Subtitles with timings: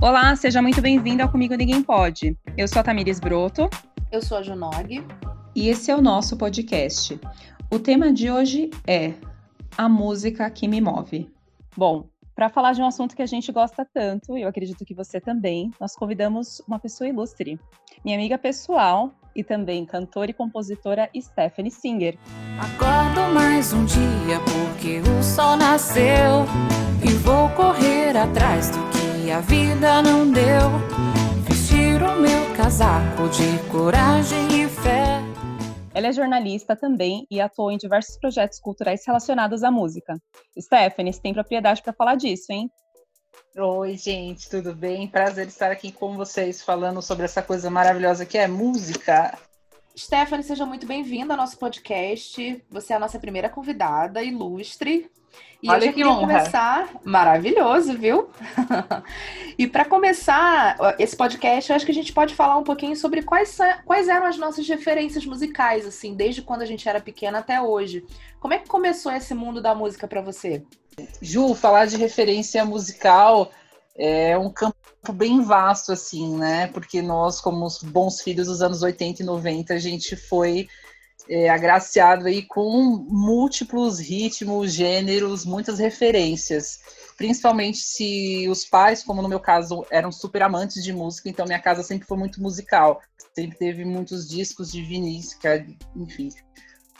[0.00, 2.38] Olá, seja muito bem-vindo ao Comigo Ninguém Pode.
[2.56, 3.68] Eu sou a Tamires Broto.
[4.12, 5.04] Eu sou a Junog.
[5.56, 7.20] E esse é o nosso podcast.
[7.68, 9.14] O tema de hoje é
[9.76, 11.28] a música que me move.
[11.76, 14.94] Bom, para falar de um assunto que a gente gosta tanto, e eu acredito que
[14.94, 17.58] você também, nós convidamos uma pessoa ilustre,
[18.04, 22.16] minha amiga pessoal e também cantora e compositora Stephanie Singer.
[22.60, 26.46] Acordo mais um dia porque o sol nasceu
[27.04, 30.70] e vou correr atrás do que a vida não deu.
[31.46, 35.20] Vestir o meu casaco de coragem e fé.
[35.92, 40.16] Ela é jornalista também e atuou em diversos projetos culturais relacionados à música.
[40.58, 42.70] Stephanie, você tem propriedade para falar disso, hein?
[43.56, 45.08] Oi, gente, tudo bem?
[45.08, 49.36] Prazer estar aqui com vocês falando sobre essa coisa maravilhosa que é música.
[49.96, 52.64] Stephanie, seja muito bem-vinda ao nosso podcast.
[52.70, 55.10] Você é a nossa primeira convidada, ilustre.
[55.60, 56.20] E Olha eu já queria honra.
[56.20, 56.88] começar.
[57.04, 58.30] Maravilhoso, viu?
[59.58, 63.22] e para começar esse podcast, eu acho que a gente pode falar um pouquinho sobre
[63.22, 67.60] quais, quais eram as nossas referências musicais, assim, desde quando a gente era pequena até
[67.60, 68.04] hoje.
[68.38, 70.62] Como é que começou esse mundo da música para você?
[71.20, 73.50] Ju, falar de referência musical
[73.96, 74.76] é um campo
[75.12, 76.68] bem vasto, assim, né?
[76.68, 80.68] Porque nós, como os bons filhos dos anos 80 e 90, a gente foi
[81.28, 86.80] é, agraciado aí com múltiplos ritmos, gêneros, muitas referências.
[87.16, 91.60] Principalmente se os pais, como no meu caso, eram super amantes de música, então minha
[91.60, 93.02] casa sempre foi muito musical.
[93.34, 95.48] Sempre teve muitos discos de vinis, que,
[95.94, 96.30] enfim.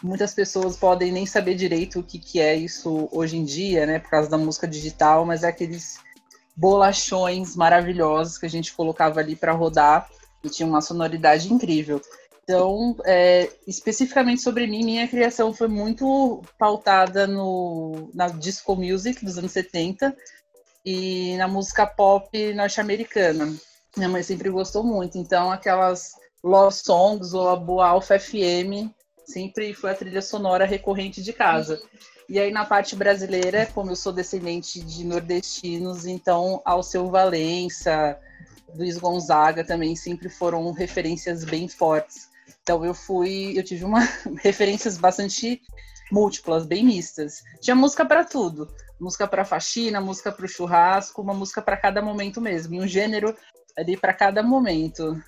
[0.03, 3.99] Muitas pessoas podem nem saber direito o que, que é isso hoje em dia, né?
[3.99, 5.99] Por causa da música digital, mas é aqueles
[6.55, 10.09] bolachões maravilhosos que a gente colocava ali para rodar
[10.43, 12.01] e tinha uma sonoridade incrível.
[12.49, 19.37] Então, é, especificamente sobre mim, minha criação foi muito pautada no, na disco music dos
[19.37, 20.17] anos 70
[20.83, 23.55] e na música pop norte-americana.
[23.95, 26.13] Minha mãe sempre gostou muito, então aquelas
[26.43, 28.89] love songs ou a boa Alpha FM
[29.27, 31.79] sempre foi a trilha sonora recorrente de casa.
[32.31, 38.19] E aí na parte brasileira, como eu sou descendente de nordestinos, então Alceu Valença,
[38.75, 42.28] Luiz Gonzaga também sempre foram referências bem fortes.
[42.63, 44.01] Então eu fui, eu tive uma
[44.43, 45.61] referências bastante
[46.11, 47.43] múltiplas, bem mistas.
[47.61, 48.69] Tinha música para tudo,
[49.01, 52.87] música para faxina, música para o churrasco, uma música para cada momento mesmo, e um
[52.87, 53.35] gênero
[53.77, 55.23] ali para cada momento.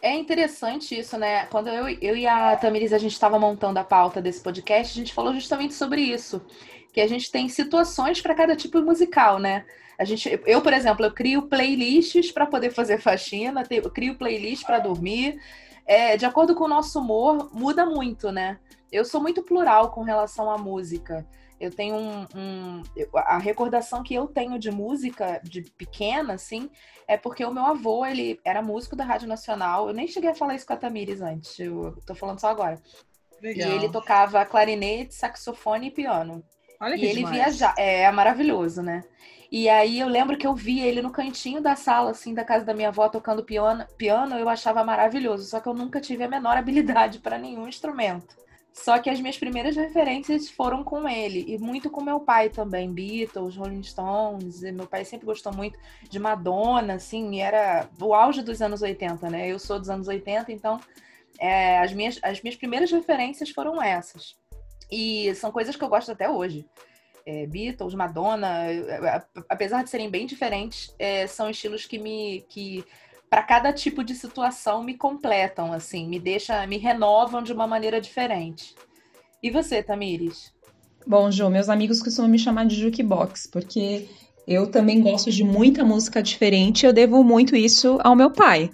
[0.00, 1.46] É interessante isso, né?
[1.46, 5.00] Quando eu, eu e a Tamiris a gente estava montando a pauta desse podcast, a
[5.00, 6.44] gente falou justamente sobre isso,
[6.92, 9.64] que a gente tem situações para cada tipo musical, né?
[9.96, 14.64] A gente, eu, por exemplo, eu crio playlists para poder fazer faxina, eu crio playlist
[14.64, 15.40] para dormir
[15.86, 18.58] é, de acordo com o nosso humor, muda muito, né?
[18.90, 21.26] Eu sou muito plural com relação à música.
[21.58, 22.82] Eu tenho um, um,
[23.14, 26.68] A recordação que eu tenho de música de pequena, assim,
[27.06, 29.88] é porque o meu avô, ele era músico da Rádio Nacional.
[29.88, 32.80] Eu nem cheguei a falar isso com a Tamires antes, eu tô falando só agora.
[33.40, 33.70] Legal.
[33.70, 36.44] E ele tocava clarinete, saxofone e piano.
[36.80, 37.36] Olha que e ele demais.
[37.36, 37.80] viajava.
[37.80, 39.02] É maravilhoso, né?
[39.52, 42.64] E aí eu lembro que eu vi ele no cantinho da sala, assim, da casa
[42.64, 45.44] da minha avó, tocando piano, piano eu achava maravilhoso.
[45.44, 48.34] Só que eu nunca tive a menor habilidade para nenhum instrumento.
[48.72, 52.90] Só que as minhas primeiras referências foram com ele, e muito com meu pai também,
[52.90, 54.62] Beatles, Rolling Stones.
[54.62, 59.46] meu pai sempre gostou muito de Madonna, assim, era o auge dos anos 80, né?
[59.52, 60.80] Eu sou dos anos 80, então
[61.38, 64.34] é, as, minhas, as minhas primeiras referências foram essas.
[64.90, 66.66] E são coisas que eu gosto até hoje
[67.26, 68.66] é, Beatles, Madonna,
[69.48, 72.84] apesar de serem bem diferentes, é, são estilos que me que
[73.30, 77.98] para cada tipo de situação me completam, assim, me deixa, me renovam de uma maneira
[77.98, 78.74] diferente.
[79.42, 80.52] E você, Tamires?
[81.06, 84.06] Bom, Ju, meus amigos costumam me chamar de jukebox, porque
[84.46, 88.70] eu também gosto de muita música diferente, eu devo muito isso ao meu pai.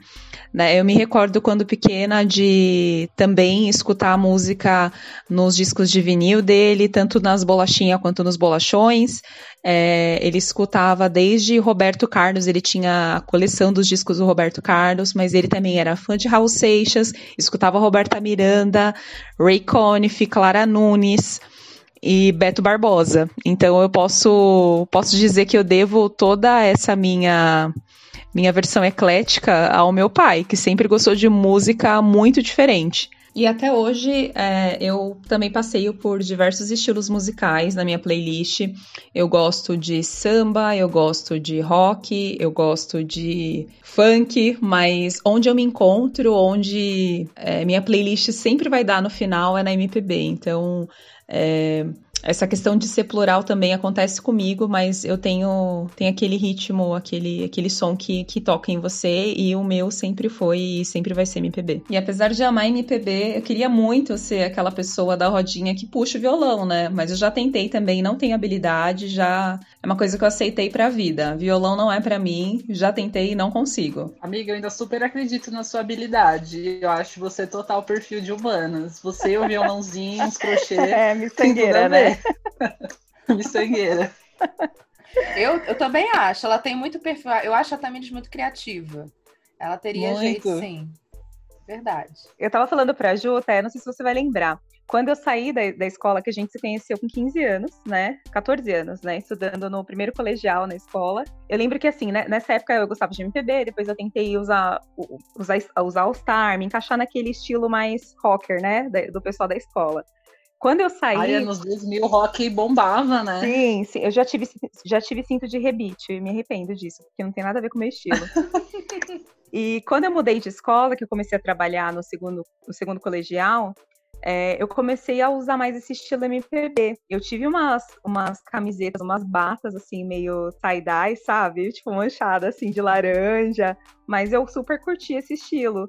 [0.53, 0.79] Né?
[0.79, 4.93] Eu me recordo quando pequena de também escutar a música
[5.29, 9.21] nos discos de vinil dele, tanto nas bolachinhas quanto nos bolachões.
[9.65, 15.13] É, ele escutava desde Roberto Carlos, ele tinha a coleção dos discos do Roberto Carlos,
[15.13, 18.95] mas ele também era fã de Raul Seixas, escutava Roberta Miranda,
[19.39, 21.41] Ray Conniff, Clara Nunes
[22.03, 23.29] e Beto Barbosa.
[23.45, 27.73] Então eu posso, posso dizer que eu devo toda essa minha
[28.39, 33.11] minha versão eclética ao meu pai, que sempre gostou de música muito diferente.
[33.35, 38.61] E até hoje é, eu também passeio por diversos estilos musicais na minha playlist.
[39.13, 45.55] Eu gosto de samba, eu gosto de rock, eu gosto de funk, mas onde eu
[45.55, 50.15] me encontro, onde é, minha playlist sempre vai dar no final é na MPB.
[50.15, 50.89] Então
[51.29, 51.87] é,
[52.23, 57.45] essa questão de ser plural também acontece comigo, mas eu tenho, tenho aquele ritmo, aquele,
[57.45, 61.27] aquele som que, que toca em você, e o meu sempre foi e sempre vai
[61.27, 61.83] ser MPB.
[61.91, 66.19] E apesar de amar MPB, eu queria muito ser aquela pessoa da rodinha que puxa
[66.19, 66.89] o violão, né?
[66.89, 70.71] Mas eu já tentei também, não tenho habilidade, já é uma coisa que eu aceitei
[70.71, 71.37] pra vida.
[71.37, 74.15] Violão não é para mim, já tentei e não consigo.
[74.21, 76.79] Amiga, eu ainda super acredito na sua habilidade.
[76.81, 79.01] Eu acho você total perfil de humanas.
[79.01, 80.79] Você, o violãozinho, os crochê.
[80.99, 82.08] É, miçangueira, né?
[83.29, 84.11] miçangueira.
[85.37, 86.47] Eu, eu também acho.
[86.47, 87.31] Ela tem muito perfil.
[87.43, 89.07] Eu acho a Tamires muito criativa.
[89.59, 90.21] Ela teria muito.
[90.21, 90.93] jeito, sim.
[91.67, 92.15] Verdade.
[92.39, 94.59] Eu tava falando pra Ju, até, não sei se você vai lembrar.
[94.87, 98.19] Quando eu saí da, da escola, que a gente se conheceu com 15 anos, né?
[98.33, 99.19] 14 anos, né?
[99.19, 101.25] Estudando no primeiro colegial na escola.
[101.47, 104.81] Eu lembro que, assim, né, nessa época eu gostava de MPB, depois eu tentei usar,
[105.39, 108.89] usar, usar All-Star, me encaixar naquele estilo mais rocker, né?
[109.13, 110.03] Do pessoal da escola.
[110.59, 111.17] Quando eu saí.
[111.17, 113.41] Ai, nos 2000 rock bombava, né?
[113.41, 114.01] Sim, sim.
[114.01, 114.49] Eu já tive,
[114.85, 116.21] já tive cinto de rebite.
[116.21, 118.19] Me arrependo disso, porque não tem nada a ver com o meu estilo.
[119.53, 122.99] e quando eu mudei de escola, que eu comecei a trabalhar no segundo, no segundo
[122.99, 123.73] colegial,
[124.25, 126.99] é, eu comecei a usar mais esse estilo MPB.
[127.09, 131.71] Eu tive umas, umas camisetas, umas batas, assim, meio tie-dye, sabe?
[131.71, 133.77] Tipo, manchada, assim, de laranja.
[134.09, 135.89] Mas eu super curti esse estilo.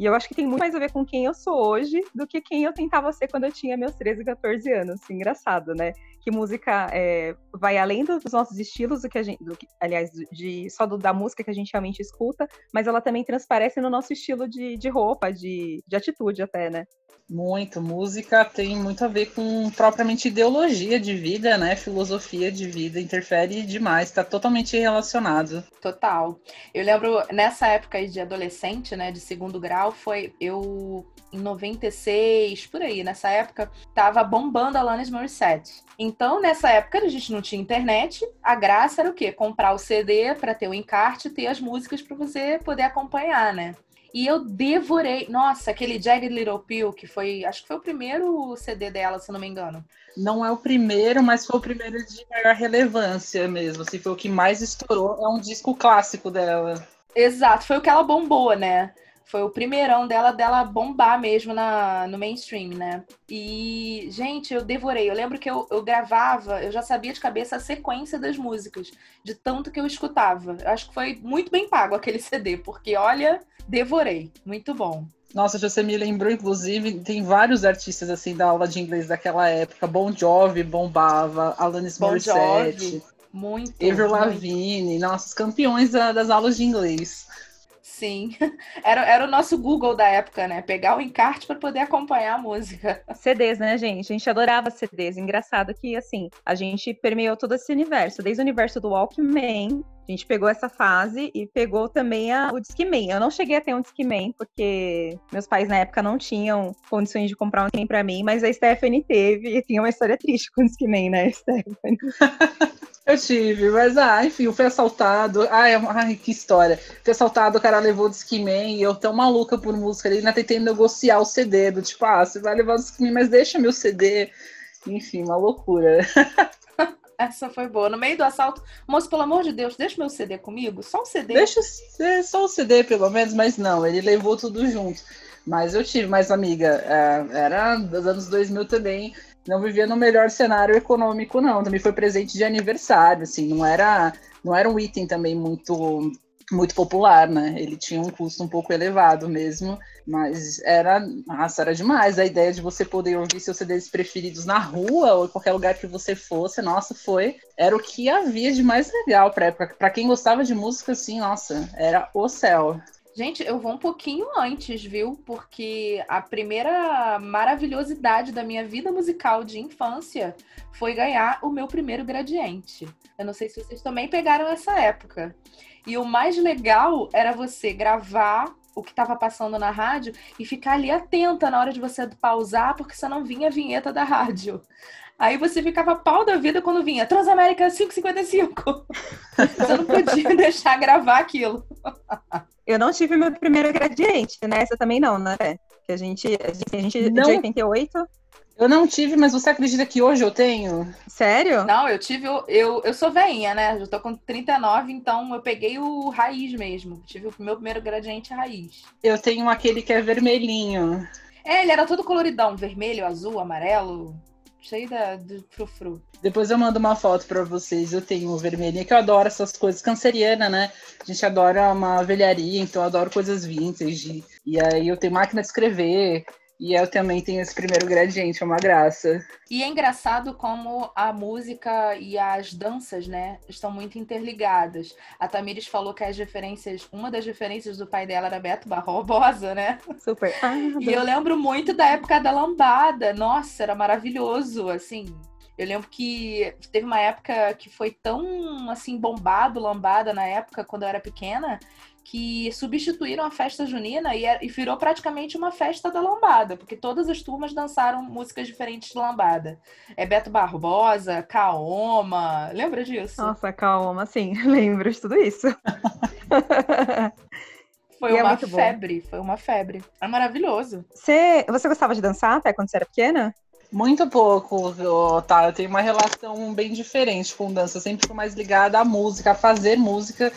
[0.00, 2.26] E eu acho que tem muito mais a ver com quem eu sou hoje do
[2.26, 4.98] que quem eu tentava ser quando eu tinha meus 13, 14 anos.
[5.10, 5.92] Engraçado, né?
[6.22, 10.08] Que música é, vai além dos nossos estilos, do que a gente, do que, aliás,
[10.32, 13.90] de, só do, da música que a gente realmente escuta, mas ela também transparece no
[13.90, 16.86] nosso estilo de, de roupa, de, de atitude até, né?
[17.30, 17.80] Muito.
[17.80, 21.76] Música tem muito a ver com propriamente ideologia de vida, né?
[21.76, 25.62] Filosofia de vida, interfere demais, está totalmente relacionado.
[25.80, 26.36] Total.
[26.74, 32.66] Eu lembro nessa época aí de adolescente, né, de segundo grau, foi eu em 96,
[32.66, 35.82] por aí, nessa época, tava bombando a Alanis Morissette.
[35.98, 39.30] Então, nessa época, a gente não tinha internet, a graça era o quê?
[39.30, 43.54] Comprar o CD para ter o encarte e ter as músicas para você poder acompanhar,
[43.54, 43.74] né?
[44.12, 45.28] E eu devorei.
[45.28, 47.44] Nossa, aquele Jagged Little Pill, que foi.
[47.44, 49.84] Acho que foi o primeiro CD dela, se não me engano.
[50.16, 53.82] Não é o primeiro, mas foi o primeiro de maior relevância mesmo.
[53.82, 55.16] Assim, foi o que mais estourou.
[55.24, 56.84] É um disco clássico dela.
[57.14, 58.92] Exato, foi o que ela bombou, né?
[59.30, 63.04] Foi o primeirão dela, dela bombar mesmo na, no mainstream, né?
[63.28, 65.08] E, gente, eu devorei.
[65.08, 68.90] Eu lembro que eu, eu gravava, eu já sabia de cabeça a sequência das músicas,
[69.22, 70.56] de tanto que eu escutava.
[70.60, 74.32] Eu acho que foi muito bem pago aquele CD, porque, olha, devorei.
[74.44, 75.06] Muito bom.
[75.32, 79.86] Nossa, você me lembrou, inclusive, tem vários artistas assim da aula de inglês daquela época.
[79.86, 83.02] Bon Jovi bombava, Alanis bon Morissette, Jovi.
[83.32, 83.74] muito.
[83.80, 87.29] Avril Lavigne, nossos campeões da, das aulas de inglês.
[88.00, 88.34] Sim.
[88.82, 90.62] Era, era o nosso Google da época, né?
[90.62, 93.02] Pegar o encarte para poder acompanhar a música.
[93.14, 94.10] CDs, né, gente?
[94.10, 95.18] A gente adorava CDs.
[95.18, 98.22] Engraçado que, assim, a gente permeou todo esse universo.
[98.22, 102.60] Desde o universo do Walkman, a gente pegou essa fase e pegou também a, o
[102.60, 103.10] Discman.
[103.10, 107.28] Eu não cheguei a ter um Discman, porque meus pais na época não tinham condições
[107.28, 109.58] de comprar um Discman pra mim, mas a Stephanie teve.
[109.58, 111.98] E tinha uma história triste com o Discman, né, Stephanie?
[113.06, 115.46] Eu tive, mas ah, enfim, eu fui assaltado.
[115.50, 116.78] Ai, ai, que história.
[117.02, 120.08] Fui assaltado, o cara levou o Discman e eu tão maluca por música.
[120.08, 123.28] Ele ainda tentei negociar o CD, do tipo, ah, você vai levar o Discman, mas
[123.28, 124.30] deixa meu CD.
[124.86, 126.06] Enfim, uma loucura.
[127.18, 127.90] Essa foi boa.
[127.90, 130.82] No meio do assalto, moço, pelo amor de Deus, deixa meu CD comigo.
[130.82, 131.34] Só um CD.
[131.34, 131.60] Deixa
[132.22, 135.02] só o CD, pelo menos, mas não, ele levou tudo junto.
[135.46, 139.14] Mas eu tive, mais amiga, é, era dos anos 2000 também
[139.46, 141.62] não vivia no melhor cenário econômico, não.
[141.62, 144.12] Também foi presente de aniversário, assim, não era,
[144.44, 146.10] não era um item também muito
[146.52, 147.54] muito popular, né?
[147.56, 152.52] Ele tinha um custo um pouco elevado mesmo, mas era, nossa, era demais a ideia
[152.52, 156.14] de você poder ouvir seus CDs preferidos na rua ou em qualquer lugar que você
[156.16, 156.60] fosse.
[156.60, 159.76] Nossa, foi, era o que havia de mais legal para época.
[159.78, 162.80] Para quem gostava de música, assim, nossa, era o céu.
[163.20, 165.12] Gente, eu vou um pouquinho antes, viu?
[165.26, 170.34] Porque a primeira maravilhosidade da minha vida musical de infância
[170.72, 172.88] foi ganhar o meu primeiro gradiente.
[173.18, 175.36] Eu não sei se vocês também pegaram essa época.
[175.86, 180.72] E o mais legal era você gravar o que estava passando na rádio e ficar
[180.72, 184.62] ali atenta na hora de você pausar, porque você não vinha a vinheta da rádio.
[185.20, 188.86] Aí você ficava pau da vida quando vinha Transamérica 555.
[189.36, 191.62] você não podia deixar gravar aquilo.
[192.66, 194.62] Eu não tive meu primeiro gradiente, né?
[194.62, 195.36] Essa também não, né?
[195.84, 197.24] Que a gente, a gente, a gente não.
[197.24, 198.08] de 88.
[198.56, 200.90] Eu não tive, mas você acredita que hoje eu tenho?
[201.06, 201.64] Sério?
[201.64, 202.26] Não, eu tive.
[202.48, 203.76] Eu, eu sou veinha, né?
[203.78, 207.02] Eu tô com 39, então eu peguei o raiz mesmo.
[207.06, 208.84] Tive o meu primeiro gradiente raiz.
[209.02, 211.06] Eu tenho aquele que é vermelhinho.
[211.44, 214.14] É, ele era todo coloridão: vermelho, azul, amarelo.
[214.60, 216.00] Cheio da, do frufru.
[216.22, 217.92] Depois eu mando uma foto para vocês.
[217.92, 219.80] Eu tenho vermelhinha, que eu adoro essas coisas.
[219.82, 220.72] Canceriana, né?
[221.00, 224.24] A gente adora uma velharia, então eu adoro coisas vintage.
[224.44, 226.24] E aí eu tenho máquina de escrever.
[226.60, 229.24] E eu também tenho esse primeiro gradiente, é uma graça.
[229.50, 234.94] E é engraçado como a música e as danças, né, estão muito interligadas.
[235.18, 239.54] A Tamires falou que as referências, uma das referências do pai dela era Beto Barbosa,
[239.56, 239.78] né?
[239.98, 240.34] Super.
[240.42, 243.14] Ah, e eu lembro muito da época da lambada.
[243.14, 245.06] Nossa, era maravilhoso, assim.
[245.56, 250.84] Eu lembro que teve uma época que foi tão assim bombado lambada na época quando
[250.84, 251.60] eu era pequena
[252.10, 257.08] que substituíram a festa junina e, e virou praticamente uma festa da lambada, porque todas
[257.08, 259.60] as turmas dançaram músicas diferentes de lambada.
[259.96, 263.22] É Beto Barbosa, Kaoma, lembra disso?
[263.22, 265.46] Nossa, Kaoma, sim, lembro de tudo isso.
[268.00, 269.10] Foi e uma é febre, bom.
[269.10, 269.84] foi uma febre.
[270.00, 270.84] É maravilhoso.
[270.92, 273.34] Você, você gostava de dançar até quando você era pequena?
[273.70, 274.72] Muito pouco,
[275.28, 275.46] tá?
[275.46, 277.76] Eu tenho uma relação bem diferente com dança.
[277.76, 280.32] Eu sempre fui mais ligada à música, a fazer música,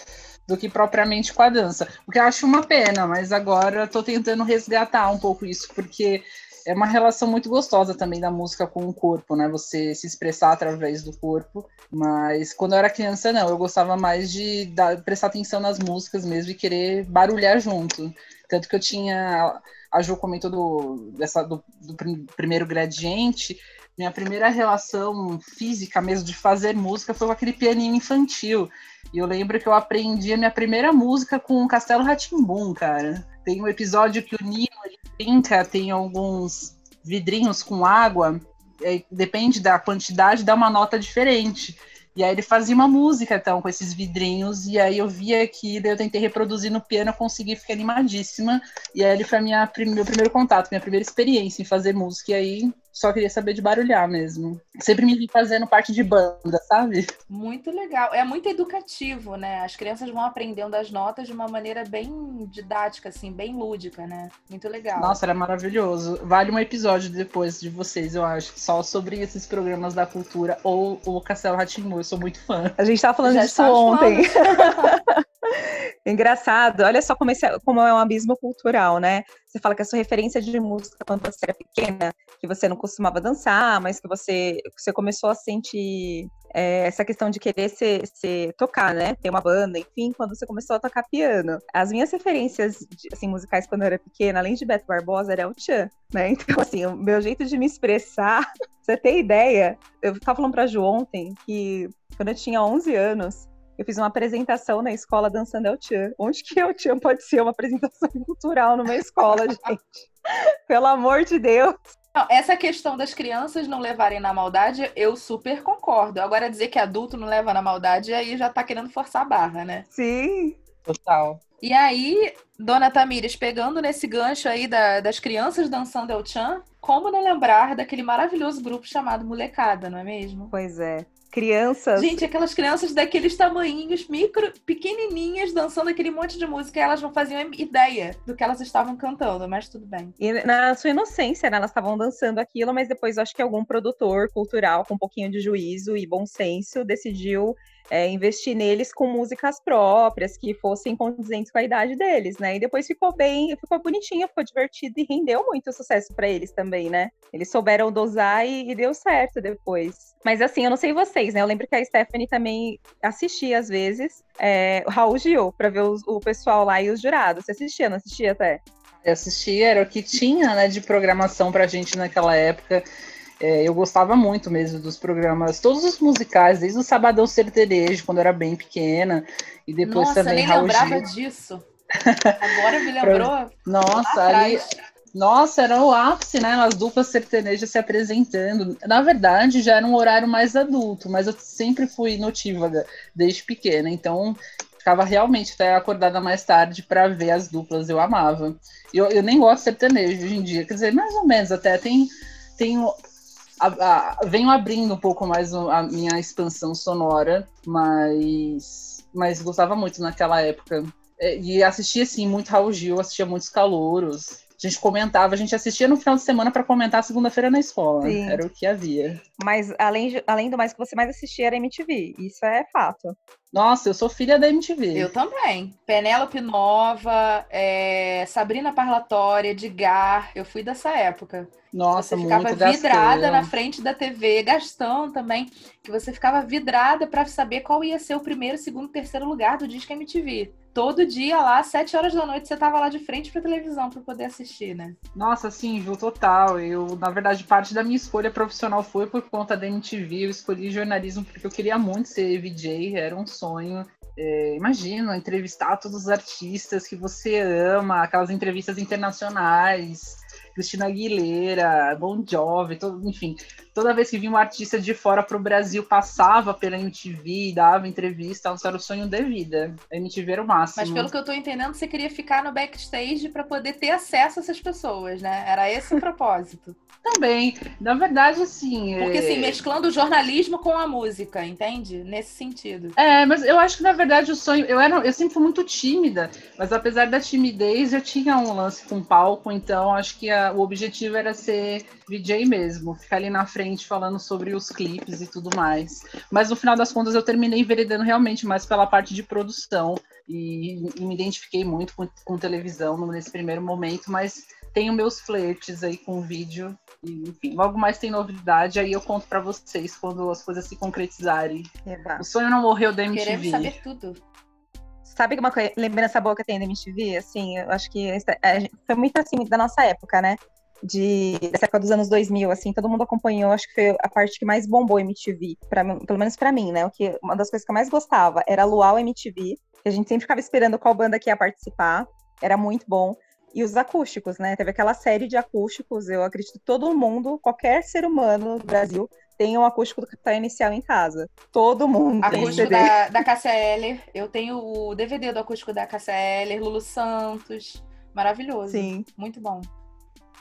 [0.48, 1.88] do que propriamente com a dança.
[2.08, 6.24] O que eu acho uma pena, mas agora estou tentando resgatar um pouco isso, porque
[6.66, 9.48] é uma relação muito gostosa também da música com o corpo, né?
[9.50, 11.68] Você se expressar através do corpo.
[11.92, 16.26] Mas quando eu era criança, não, eu gostava mais de dar, prestar atenção nas músicas
[16.26, 18.14] mesmo e querer barulhar junto.
[18.48, 19.62] Tanto que eu tinha.
[19.92, 21.96] A Ju comentou do, dessa, do, do
[22.36, 23.60] primeiro gradiente.
[23.98, 28.70] Minha primeira relação física mesmo de fazer música foi com aquele pianinho infantil.
[29.14, 33.28] E eu lembro que eu aprendi a minha primeira música com o Castelo Ratimbum, cara.
[33.46, 34.68] Tem um episódio que o Nino
[35.18, 38.40] brinca, tem alguns vidrinhos com água,
[39.12, 41.78] depende da quantidade, dá uma nota diferente.
[42.16, 45.88] E aí ele fazia uma música, então, com esses vidrinhos, e aí eu via aquilo,
[45.88, 48.62] eu tentei reproduzir no piano, consegui, ficar animadíssima,
[48.94, 52.36] e aí ele foi minha, meu primeiro contato, minha primeira experiência em fazer música, e
[52.36, 54.62] aí só queria saber de barulhar mesmo.
[54.80, 57.08] Sempre me vi fazendo parte de banda, sabe?
[57.28, 58.14] Muito legal.
[58.14, 59.62] É muito educativo, né?
[59.62, 64.30] As crianças vão aprendendo as notas de uma maneira bem didática, assim, bem lúdica, né?
[64.48, 65.02] Muito legal.
[65.02, 66.20] Nossa, era maravilhoso.
[66.24, 71.02] Vale um episódio depois de vocês, eu acho, só sobre esses programas da cultura ou
[71.04, 72.00] o Castelo Ratimbu.
[72.00, 72.72] Eu sou muito fã.
[72.78, 74.22] A gente tava falando Já disso ontem.
[76.06, 76.82] Engraçado.
[76.82, 79.24] Olha só como, esse, é, como é um abismo cultural, né?
[79.46, 82.76] Você fala que a sua referência de música quando você era pequena, que você não
[82.76, 88.06] costumava dançar, mas que você, você começou a sentir é, essa questão de querer ser,
[88.08, 89.16] ser, tocar, né?
[89.16, 91.58] Ter uma banda, enfim, quando você começou a tocar piano.
[91.74, 95.54] As minhas referências assim, musicais quando eu era pequena, além de Beto Barbosa, era o
[95.54, 96.34] Tchan, né?
[96.54, 100.68] Então, assim, o meu jeito de me expressar, você ter ideia, eu tava falando pra
[100.68, 105.68] Ju ontem que quando eu tinha 11 anos, eu fiz uma apresentação na escola dançando
[105.68, 106.12] El Chan.
[106.18, 110.12] Onde que El Chan pode ser uma apresentação cultural numa escola, gente?
[110.68, 111.76] Pelo amor de Deus.
[112.16, 116.22] Não, essa questão das crianças não levarem na maldade, eu super concordo.
[116.22, 119.66] Agora dizer que adulto não leva na maldade, aí já tá querendo forçar a barra,
[119.66, 119.84] né?
[119.90, 120.56] Sim.
[120.84, 121.40] Total.
[121.60, 127.10] E aí, dona Tamires, pegando nesse gancho aí da, das crianças dançando El Chan, como
[127.10, 130.50] não lembrar daquele maravilhoso grupo chamado Molecada, não é mesmo?
[130.52, 132.00] Pois é crianças.
[132.00, 137.52] Gente, aquelas crianças daqueles tamanhinhos, micro, pequenininhas, dançando aquele monte de música, elas não faziam
[137.58, 140.14] ideia do que elas estavam cantando, mas tudo bem.
[140.20, 144.30] E na sua inocência, né, elas estavam dançando aquilo, mas depois acho que algum produtor
[144.32, 147.56] cultural com um pouquinho de juízo e bom senso decidiu
[147.90, 152.56] é, investir neles com músicas próprias que fossem condizentes com a idade deles, né?
[152.56, 156.90] E depois ficou bem, ficou bonitinho, ficou divertido e rendeu muito sucesso para eles também,
[156.90, 157.10] né?
[157.32, 160.16] Eles souberam dosar e, e, deu certo depois.
[160.24, 161.42] Mas assim, eu não sei vocês, né?
[161.42, 166.02] Eu lembro que a Stephanie também assistia às vezes é, Raul Gil para ver os,
[166.08, 167.46] o pessoal lá e os jurados.
[167.46, 168.62] Você assistia, não assistia até?
[169.04, 172.84] Eu assistia, era o que tinha, né, de programação pra gente naquela época.
[173.40, 178.20] É, eu gostava muito mesmo dos programas, todos os musicais, desde o Sabadão Sertanejo, quando
[178.20, 179.26] eu era bem pequena,
[179.68, 181.62] e depois Nossa, também nem lembrava disso.
[182.42, 183.52] Agora me lembrou.
[183.66, 184.60] Nossa, aí,
[185.14, 186.54] nossa, era o ápice, né?
[186.54, 188.78] As duplas sertanejas se apresentando.
[188.86, 192.86] Na verdade, já era um horário mais adulto, mas eu sempre fui notívaga
[193.16, 194.36] desde pequena, então
[194.78, 198.56] ficava realmente até acordada mais tarde para ver as duplas, eu amava.
[198.94, 201.78] Eu, eu nem gosto de sertanejo hoje em dia, quer dizer, mais ou menos, até
[201.78, 202.10] tem,
[202.58, 202.78] tem
[203.68, 210.02] a, a, venho abrindo um pouco mais a minha expansão sonora, mas, mas gostava muito
[210.02, 210.84] naquela época.
[211.20, 214.44] É, e assistia, assim, muito Raul Gil, assistia muitos calouros.
[214.62, 218.04] A gente comentava, a gente assistia no final de semana para comentar segunda-feira na escola.
[218.04, 218.30] Sim.
[218.30, 219.22] Era o que havia.
[219.44, 223.16] Mas além, além do mais que você mais assistia era MTV, isso é fato.
[223.54, 224.98] Nossa, eu sou filha da MTV.
[224.98, 225.76] Eu também.
[225.86, 230.32] Penélope Nova, é, Sabrina Parlatória, Edgar.
[230.34, 231.48] Eu fui dessa época.
[231.72, 235.50] Nossa, você ficava vidrada na frente da TV, Gastão também,
[235.84, 239.68] que você ficava vidrada para saber qual ia ser o primeiro, segundo, terceiro lugar do
[239.68, 240.54] disco MTV.
[240.74, 243.92] Todo dia lá, às sete horas da noite, você tava lá de frente pra televisão
[243.92, 244.96] para poder assistir, né?
[245.16, 246.60] Nossa, sim, viu, total.
[246.60, 250.26] Eu, na verdade, parte da minha escolha profissional foi por conta da MTV.
[250.26, 253.43] Eu escolhi jornalismo porque eu queria muito ser VJ, era um sonho.
[254.16, 260.18] É, imagina, entrevistar todos os artistas que você ama, aquelas entrevistas internacionais,
[260.54, 263.36] Cristina Aguilera, Bon Jovi, todo, enfim,
[263.74, 267.88] toda vez que vinha um artista de fora para o Brasil, passava pela MTV, dava
[267.88, 269.76] entrevista, isso era o sonho de vida.
[269.92, 270.84] A MTV era o máximo.
[270.86, 274.40] Mas pelo que eu tô entendendo, você queria ficar no backstage para poder ter acesso
[274.40, 275.44] a essas pessoas, né?
[275.48, 276.76] Era esse o propósito.
[277.04, 278.98] Também, na verdade, assim.
[278.98, 279.20] Porque é...
[279.20, 282.02] assim, mesclando o jornalismo com a música, entende?
[282.02, 282.92] Nesse sentido.
[282.96, 284.66] É, mas eu acho que na verdade o sonho.
[284.66, 288.86] Eu, era, eu sempre fui muito tímida, mas apesar da timidez, eu tinha um lance
[288.86, 293.46] com palco, então acho que a, o objetivo era ser VJ mesmo, ficar ali na
[293.46, 296.02] frente falando sobre os clipes e tudo mais.
[296.32, 299.96] Mas no final das contas eu terminei enveredando realmente mais pela parte de produção
[300.28, 305.84] e, e me identifiquei muito com, com televisão nesse primeiro momento, mas tenho meus flertes
[305.84, 306.78] aí com o vídeo.
[307.04, 310.76] E, enfim, logo mais tem novidade, aí eu conto para vocês quando as coisas se
[310.76, 311.64] concretizarem.
[312.20, 313.26] O sonho não morreu da MTV.
[313.26, 314.14] Queremos saber tudo.
[315.04, 317.18] Sabe uma coisa, lembrança boa que tem da MTV?
[317.18, 320.36] Assim, eu acho que é, foi muito assim da nossa época, né?
[320.84, 324.38] De, dessa época dos anos 2000, assim, todo mundo acompanhou, acho que foi a parte
[324.38, 326.86] que mais bombou MTV, pra, pelo menos para mim, né?
[326.86, 330.10] O que, uma das coisas que eu mais gostava era Luau MTV, que a gente
[330.10, 332.06] sempre ficava esperando qual banda que ia participar,
[332.42, 333.16] era muito bom.
[333.56, 334.56] E os acústicos, né?
[334.56, 339.10] Teve aquela série de acústicos, eu acredito que todo mundo, qualquer ser humano do Brasil,
[339.38, 341.30] tem um acústico do Capital Inicial em casa.
[341.52, 342.70] Todo mundo tem Acústico CD.
[342.70, 344.02] da, da Cássia Eller.
[344.14, 347.84] Eu tenho o DVD do acústico da Cássia Eller, Lulu Santos.
[348.14, 348.72] Maravilhoso.
[348.72, 349.06] Sim.
[349.18, 349.62] Muito bom.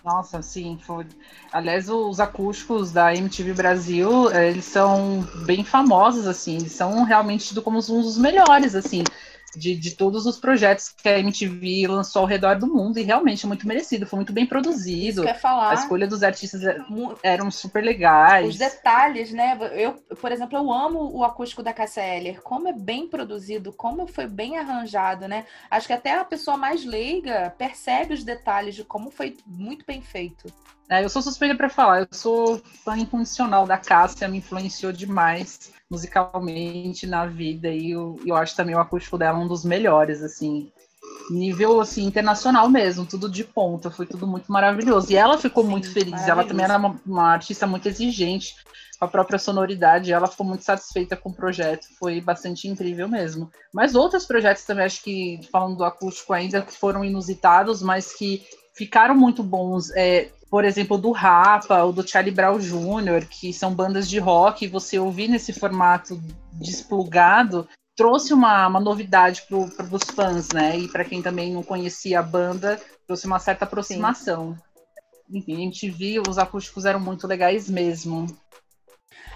[0.04, 1.06] Nossa, sim, foi.
[1.52, 7.46] Aliás, os acústicos da MTV Brasil, eh, eles são bem famosos, assim, eles são realmente
[7.46, 9.08] tidos como um dos melhores, assim,
[9.56, 13.44] de, de todos os projetos que a MTV lançou ao redor do mundo, e realmente
[13.44, 15.22] é muito merecido, foi muito bem produzido.
[15.22, 15.70] que eu ia falar.
[15.70, 16.78] A escolha dos artistas é-
[17.22, 18.48] eram super legais.
[18.48, 19.58] Os detalhes, né?
[19.72, 22.40] Eu, por exemplo, eu amo o acústico da Eller.
[22.42, 25.44] Como é bem produzido, como foi bem arranjado, né?
[25.70, 30.00] Acho que até a pessoa mais leiga percebe os detalhes de como foi muito bem
[30.00, 30.52] feito.
[30.92, 35.72] É, eu sou suspeita para falar, eu sou fã incondicional da Cássia, me influenciou demais
[35.90, 40.70] musicalmente na vida e eu, eu acho também o acústico dela um dos melhores, assim,
[41.30, 45.10] nível assim internacional mesmo, tudo de ponta, foi tudo muito maravilhoso.
[45.10, 48.54] E ela ficou Sim, muito feliz, ela também era uma, uma artista muito exigente
[48.98, 53.50] com a própria sonoridade, ela ficou muito satisfeita com o projeto, foi bastante incrível mesmo.
[53.72, 58.44] Mas outros projetos também, acho que falando do acústico ainda, que foram inusitados, mas que
[58.74, 59.90] ficaram muito bons.
[59.96, 64.66] É, por exemplo, do Rapa, ou do Charlie Brown Jr., que são bandas de rock,
[64.66, 70.78] e você ouvir nesse formato desplugado, trouxe uma, uma novidade para os fãs, né?
[70.78, 74.54] E para quem também não conhecia a banda, trouxe uma certa aproximação.
[75.30, 78.26] Enfim, a gente viu, os acústicos eram muito legais mesmo.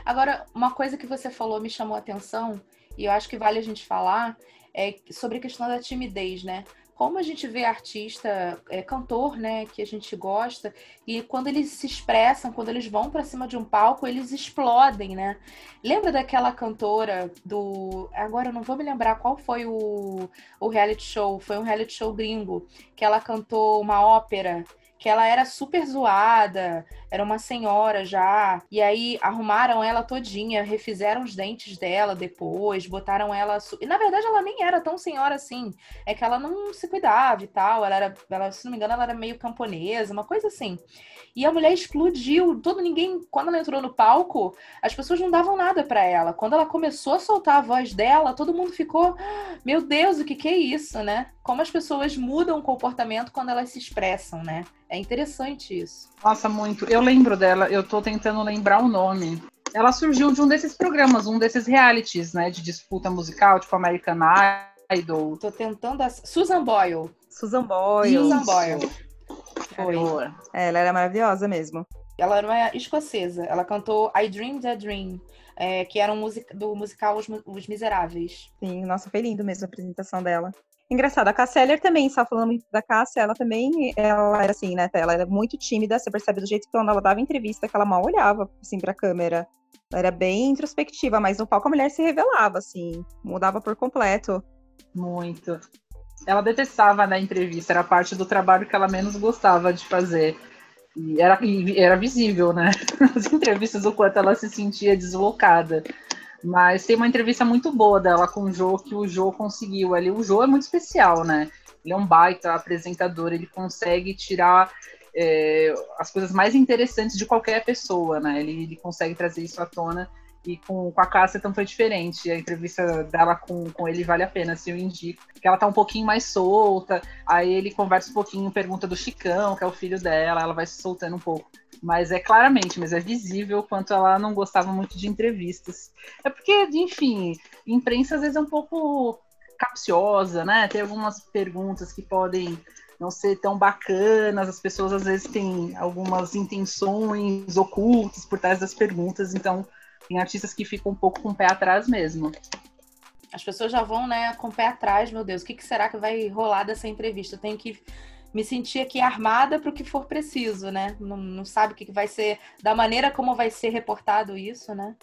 [0.04, 2.60] Agora, uma coisa que você falou me chamou a atenção,
[2.98, 4.36] e eu acho que vale a gente falar,
[4.74, 6.62] é sobre a questão da timidez, né?
[6.96, 10.74] Como a gente vê artista, é, cantor, né, que a gente gosta,
[11.06, 15.14] e quando eles se expressam, quando eles vão para cima de um palco, eles explodem,
[15.14, 15.36] né?
[15.84, 18.08] Lembra daquela cantora do.
[18.14, 20.26] Agora eu não vou me lembrar qual foi o,
[20.58, 24.64] o reality show, foi um reality show gringo, que ela cantou uma ópera
[24.98, 28.62] que ela era super zoada, era uma senhora já.
[28.70, 33.60] E aí arrumaram ela todinha, refizeram os dentes dela depois, botaram ela.
[33.60, 35.72] su- E na verdade ela nem era tão senhora assim.
[36.06, 37.84] É que ela não se cuidava e tal.
[37.84, 40.78] Ela era, ela, se não me engano, ela era meio camponesa, uma coisa assim.
[41.34, 42.60] E a mulher explodiu.
[42.60, 46.32] Todo ninguém, quando ela entrou no palco, as pessoas não davam nada pra ela.
[46.32, 50.24] Quando ela começou a soltar a voz dela, todo mundo ficou, "Ah, meu Deus, o
[50.24, 51.30] que que é isso, né?
[51.42, 54.64] Como as pessoas mudam o comportamento quando elas se expressam, né?
[54.88, 56.08] É interessante isso.
[56.24, 56.84] Nossa, muito.
[56.86, 59.42] Eu lembro dela, eu tô tentando lembrar o nome.
[59.74, 64.16] Ela surgiu de um desses programas, um desses realities, né, de disputa musical, tipo American
[64.92, 65.36] Idol.
[65.36, 66.02] Tô tentando.
[66.02, 67.10] ass- Susan Boyle.
[67.28, 68.16] Susan Boyle.
[68.18, 68.44] Susan.
[68.44, 68.90] Boyle.
[69.74, 69.96] Foi.
[70.54, 71.84] É, ela era maravilhosa mesmo.
[72.16, 73.44] Ela era uma escocesa.
[73.44, 75.20] Ela cantou I Dreamed a Dream,
[75.56, 78.50] é, que era um music- do musical Os, Os Miseráveis.
[78.58, 80.50] Sim, nossa, foi lindo mesmo a apresentação dela.
[80.88, 84.76] Engraçado, a Cássia Eller também, só falando muito da Cássia, ela também, ela era assim,
[84.76, 87.74] né, ela era muito tímida, você percebe do jeito que quando ela dava entrevista, que
[87.74, 89.48] ela mal olhava, assim, pra câmera.
[89.92, 94.42] Era bem introspectiva, mas no palco a mulher se revelava, assim, mudava por completo.
[94.94, 95.60] Muito.
[96.26, 100.38] Ela detestava na entrevista, era parte do trabalho que ela menos gostava de fazer.
[100.96, 102.70] E era, e era visível, né?
[103.14, 105.84] As entrevistas, o quanto ela se sentia deslocada.
[106.46, 110.12] Mas tem uma entrevista muito boa dela com o Jô, que o Jô conseguiu ali.
[110.12, 111.50] O Jô é muito especial, né?
[111.84, 114.72] Ele é um baita apresentador, ele consegue tirar
[115.12, 118.38] é, as coisas mais interessantes de qualquer pessoa, né?
[118.40, 120.08] Ele, ele consegue trazer isso à tona.
[120.46, 122.30] E com, com a Cássia então foi diferente.
[122.30, 125.24] A entrevista dela com, com ele vale a pena, se eu indico.
[125.40, 129.56] Que ela tá um pouquinho mais solta, aí ele conversa um pouquinho, pergunta do Chicão,
[129.56, 131.50] que é o filho dela, ela vai se soltando um pouco.
[131.82, 135.90] Mas é claramente, mas é visível quanto ela não gostava muito de entrevistas.
[136.24, 137.34] É porque, enfim,
[137.66, 139.18] imprensa às vezes é um pouco
[139.58, 140.68] capciosa, né?
[140.68, 142.58] Tem algumas perguntas que podem
[142.98, 148.74] não ser tão bacanas, as pessoas às vezes têm algumas intenções ocultas por trás das
[148.74, 149.66] perguntas, então
[150.08, 152.32] tem artistas que ficam um pouco com o pé atrás mesmo.
[153.32, 155.88] As pessoas já vão, né, com o pé atrás, meu Deus, o que, que será
[155.88, 157.36] que vai rolar dessa entrevista?
[157.36, 157.82] Tenho que
[158.36, 160.94] me sentir aqui armada para o que for preciso, né?
[161.00, 164.94] Não, não sabe o que, vai ser, da maneira como vai ser reportado isso, né?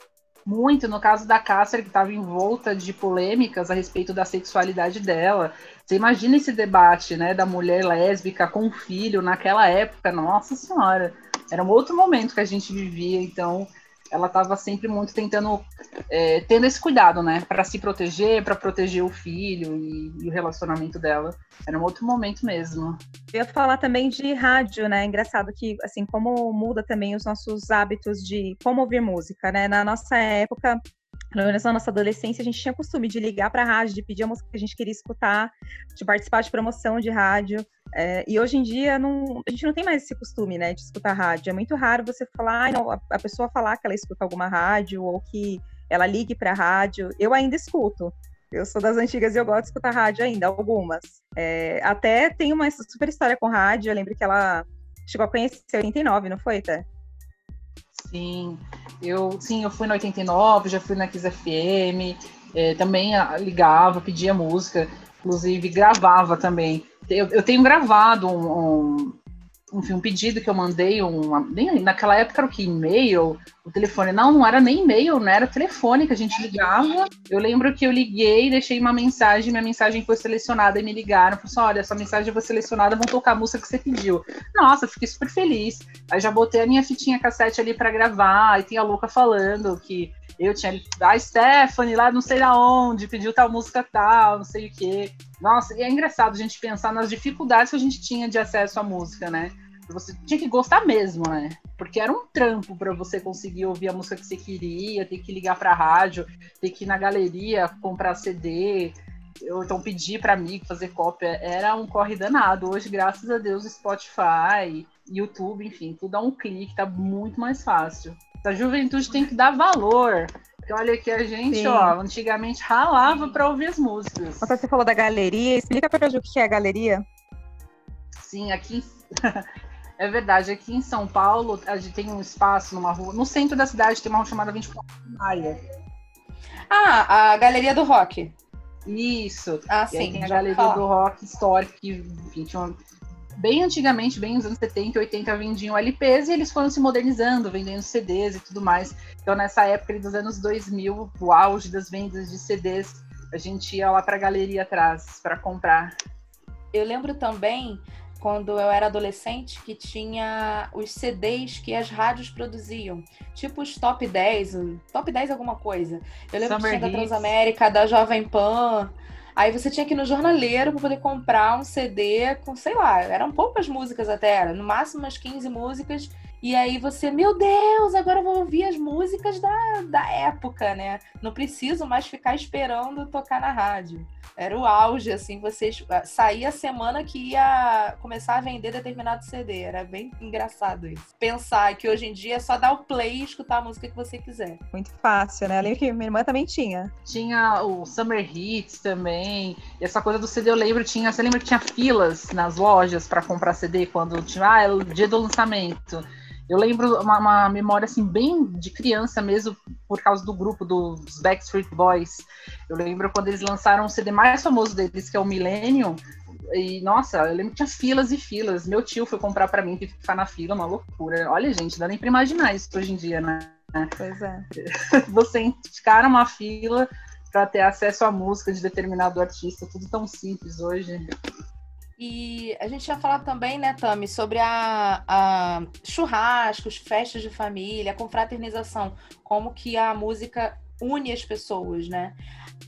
[0.46, 5.52] Muito, no caso da Cássia, que estava envolta de polêmicas a respeito da sexualidade dela.
[5.84, 11.12] Você imagina esse debate, né, da mulher lésbica com filho naquela época, nossa senhora.
[11.52, 13.68] Era um outro momento que a gente vivia, então
[14.14, 15.60] ela estava sempre muito tentando,
[16.10, 20.32] é, tendo esse cuidado, né, para se proteger, para proteger o filho e, e, o
[20.32, 21.36] relacionamento dela.
[21.68, 22.96] Era um outro momento mesmo.
[23.34, 25.04] Eu ia falar também de rádio, né?
[25.04, 29.68] Engraçado que, assim, como muda também os nossos hábitos de como ouvir música, né?
[29.68, 30.80] Na nossa época,
[31.32, 34.04] pelo menos na nossa adolescência, a gente tinha costume de ligar para a rádio, de
[34.04, 35.52] pedir a música que a gente queria escutar,
[35.96, 37.66] de participar de promoção de rádio.
[37.96, 40.82] É, e hoje em dia não, a gente não tem mais esse costume, né, de
[40.82, 41.50] escutar rádio.
[41.50, 44.48] É muito raro você falar, ah, não, a, a pessoa falar que ela escuta alguma
[44.48, 47.10] rádio ou que ela ligue para rádio.
[47.20, 48.12] Eu ainda escuto.
[48.52, 51.02] Eu sou das antigas e eu gosto de escutar rádio ainda, algumas.
[51.36, 53.90] É, até tem uma super história com rádio.
[53.90, 54.66] Eu lembro que ela
[55.08, 56.86] chegou a conhecer em 89, não foi, Té?
[58.10, 58.60] Sim,
[59.02, 62.16] eu sim, eu fui na 89, já fui na Kiss FM,
[62.54, 64.88] é, também ligava, pedia música,
[65.20, 69.14] inclusive gravava também eu, eu tenho gravado um,
[69.74, 72.64] um, um pedido que eu mandei, um, nem, naquela época era o que?
[72.64, 73.38] E-mail?
[73.66, 74.12] O telefone?
[74.12, 75.36] Não, não era nem e-mail, né?
[75.38, 77.06] Era telefone que a gente ligava.
[77.30, 81.38] Eu lembro que eu liguei, deixei uma mensagem, minha mensagem foi selecionada e me ligaram.
[81.38, 84.24] Falei assim, olha, essa mensagem foi selecionada, vão tocar a música que você pediu.
[84.54, 85.80] Nossa, fiquei super feliz.
[86.12, 89.80] Aí já botei a minha fitinha cassete ali para gravar, e tem a Luca falando
[89.80, 90.12] que
[90.46, 94.68] eu tinha a Stephanie lá não sei da onde, pediu tal música tal, não sei
[94.68, 95.12] o quê.
[95.42, 98.80] Nossa, e é engraçado a gente pensar nas dificuldades que a gente tinha de acesso
[98.80, 99.52] à música, né?
[99.90, 101.50] Você tinha que gostar mesmo, né?
[101.78, 105.34] Porque era um trampo para você conseguir ouvir a música que você queria, ter que
[105.34, 106.26] ligar para rádio,
[106.62, 108.94] ter que ir na galeria comprar CD,
[109.52, 111.38] ou então pedir para amigo fazer cópia.
[111.42, 112.70] Era um corre danado.
[112.70, 118.16] Hoje, graças a Deus, Spotify, YouTube, enfim, tudo dá um clique, tá muito mais fácil.
[118.46, 120.28] A juventude tem que dar valor.
[120.58, 121.68] Porque olha que a gente, Sim.
[121.68, 124.38] ó, antigamente ralava para ouvir as músicas.
[124.38, 127.06] Quando você falou da galeria, explica para Ju o que é a galeria.
[128.22, 128.84] Sim, aqui
[130.00, 130.52] é verdade.
[130.52, 133.14] Aqui em São Paulo, a gente tem um espaço numa rua.
[133.14, 135.60] No centro da cidade tem uma rua chamada 24 de Maia.
[136.70, 138.34] Ah, a Galeria do Rock.
[138.88, 139.60] Isso.
[139.70, 139.98] Ah, sim.
[139.98, 141.92] tem a Galeria do Rock histórica, que
[142.28, 142.76] enfim, tinha uma
[143.38, 147.52] bem antigamente, bem nos anos 70 e 80, vendiam LPs e eles foram se modernizando,
[147.52, 148.96] vendendo CDs e tudo mais.
[149.22, 153.92] Então, nessa época dos anos 2000, o auge das vendas de CDs, a gente ia
[153.92, 155.96] lá para a galeria atrás para comprar.
[156.74, 157.80] Eu lembro também
[158.24, 164.08] quando eu era adolescente que tinha os CDs que as rádios produziam, tipo os top
[164.08, 164.58] 10,
[164.94, 166.00] top 10 alguma coisa.
[166.32, 168.90] Eu lembro Summer que tinha da Transamérica, da Jovem Pan,
[169.36, 173.02] Aí você tinha que ir no jornaleiro para poder comprar um CD com, sei lá,
[173.02, 176.10] eram poucas músicas até, era no máximo umas 15 músicas.
[176.44, 181.00] E aí você, meu Deus, agora eu vou ouvir as músicas da, da época, né?
[181.22, 184.06] Não preciso mais ficar esperando tocar na rádio.
[184.36, 189.24] Era o auge, assim, vocês ah, saía a semana que ia começar a vender determinado
[189.24, 189.62] CD.
[189.62, 191.16] Era bem engraçado isso.
[191.18, 193.96] Pensar que hoje em dia é só dar o play e escutar a música que
[193.96, 194.60] você quiser.
[194.74, 195.60] Muito fácil, né?
[195.60, 196.92] Além que minha irmã também tinha.
[197.06, 199.56] Tinha o Summer Hits também.
[199.80, 201.10] E essa coisa do CD eu lembro, tinha.
[201.10, 204.84] Você lembra que tinha filas nas lojas para comprar CD quando tinha ah, é o
[204.84, 206.06] dia do lançamento?
[206.54, 211.20] Eu lembro uma, uma, memória assim bem de criança mesmo, por causa do grupo dos
[211.20, 212.18] Backstreet Boys.
[212.70, 215.96] Eu lembro quando eles lançaram o CD mais famoso deles, que é o Millennium.
[216.52, 218.68] E nossa, eu lembro que tinha filas e filas.
[218.68, 221.28] Meu tio foi comprar para mim, teve que ficar na fila, uma loucura.
[221.32, 223.40] Olha, gente, dá nem para imaginar isso hoje em dia, né?
[223.98, 224.46] Pois é.
[225.10, 226.88] Você ficar numa fila
[227.32, 231.04] para ter acesso à música de determinado artista, tudo tão simples hoje.
[232.06, 237.94] E a gente tinha falado também, né, Tami, sobre a, a churrascos, festas de família,
[237.94, 242.14] confraternização, como que a música une as pessoas, né?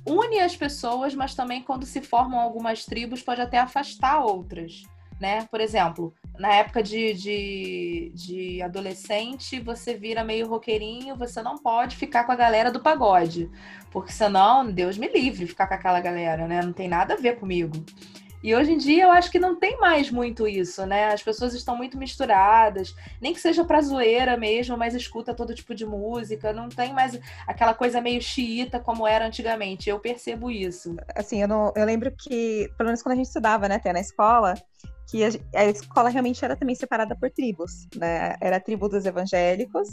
[0.08, 4.84] Une as pessoas, mas também quando se formam algumas tribos pode até afastar outras,
[5.20, 5.46] né?
[5.52, 11.98] Por exemplo, na época de, de, de adolescente, você vira meio roqueirinho, você não pode
[11.98, 13.52] ficar com a galera do pagode,
[13.92, 16.62] porque senão, Deus me livre ficar com aquela galera, né?
[16.62, 17.84] Não tem nada a ver comigo.
[18.46, 21.12] E hoje em dia eu acho que não tem mais muito isso, né?
[21.12, 25.74] As pessoas estão muito misturadas, nem que seja pra zoeira mesmo, mas escuta todo tipo
[25.74, 29.90] de música, não tem mais aquela coisa meio xiita como era antigamente.
[29.90, 30.96] Eu percebo isso.
[31.16, 34.00] Assim, eu, não, eu lembro que, pelo menos quando a gente estudava, né, até na
[34.00, 34.54] escola,
[35.10, 38.36] que a, a, escola realmente era também separada por tribos, né?
[38.40, 39.88] Era a tribo dos evangélicos,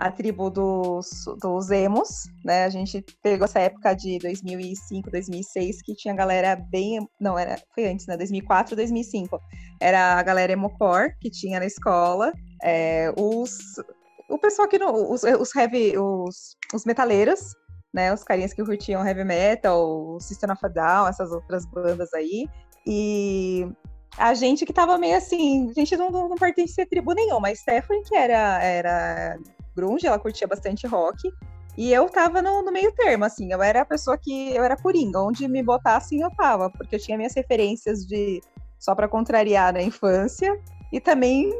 [0.00, 2.64] a tribo dos, dos emos, né?
[2.64, 7.06] A gente pegou essa época de 2005, 2006, que tinha galera bem...
[7.20, 8.16] Não, era, foi antes, né?
[8.16, 9.38] 2004, 2005.
[9.78, 12.32] Era a galera emocore que tinha na escola,
[12.62, 13.58] é, os...
[14.30, 15.12] O pessoal que não...
[15.12, 15.98] Os, os heavy...
[15.98, 17.54] Os, os metaleiros,
[17.92, 18.10] né?
[18.10, 22.48] Os carinhas que curtiam heavy metal, o System of a Down, essas outras bandas aí.
[22.86, 23.68] E
[24.16, 27.40] a gente que tava meio assim, a gente não, não, não pertencia a tribo nenhuma,
[27.40, 29.38] mas Stephanie, que era, era
[29.74, 31.30] grunge, ela curtia bastante rock,
[31.76, 34.76] e eu tava no, no, meio termo, assim, eu era a pessoa que, eu era
[34.76, 38.42] coringa, onde me botassem eu tava, porque eu tinha minhas referências de,
[38.78, 40.58] só para contrariar na infância,
[40.92, 41.52] e também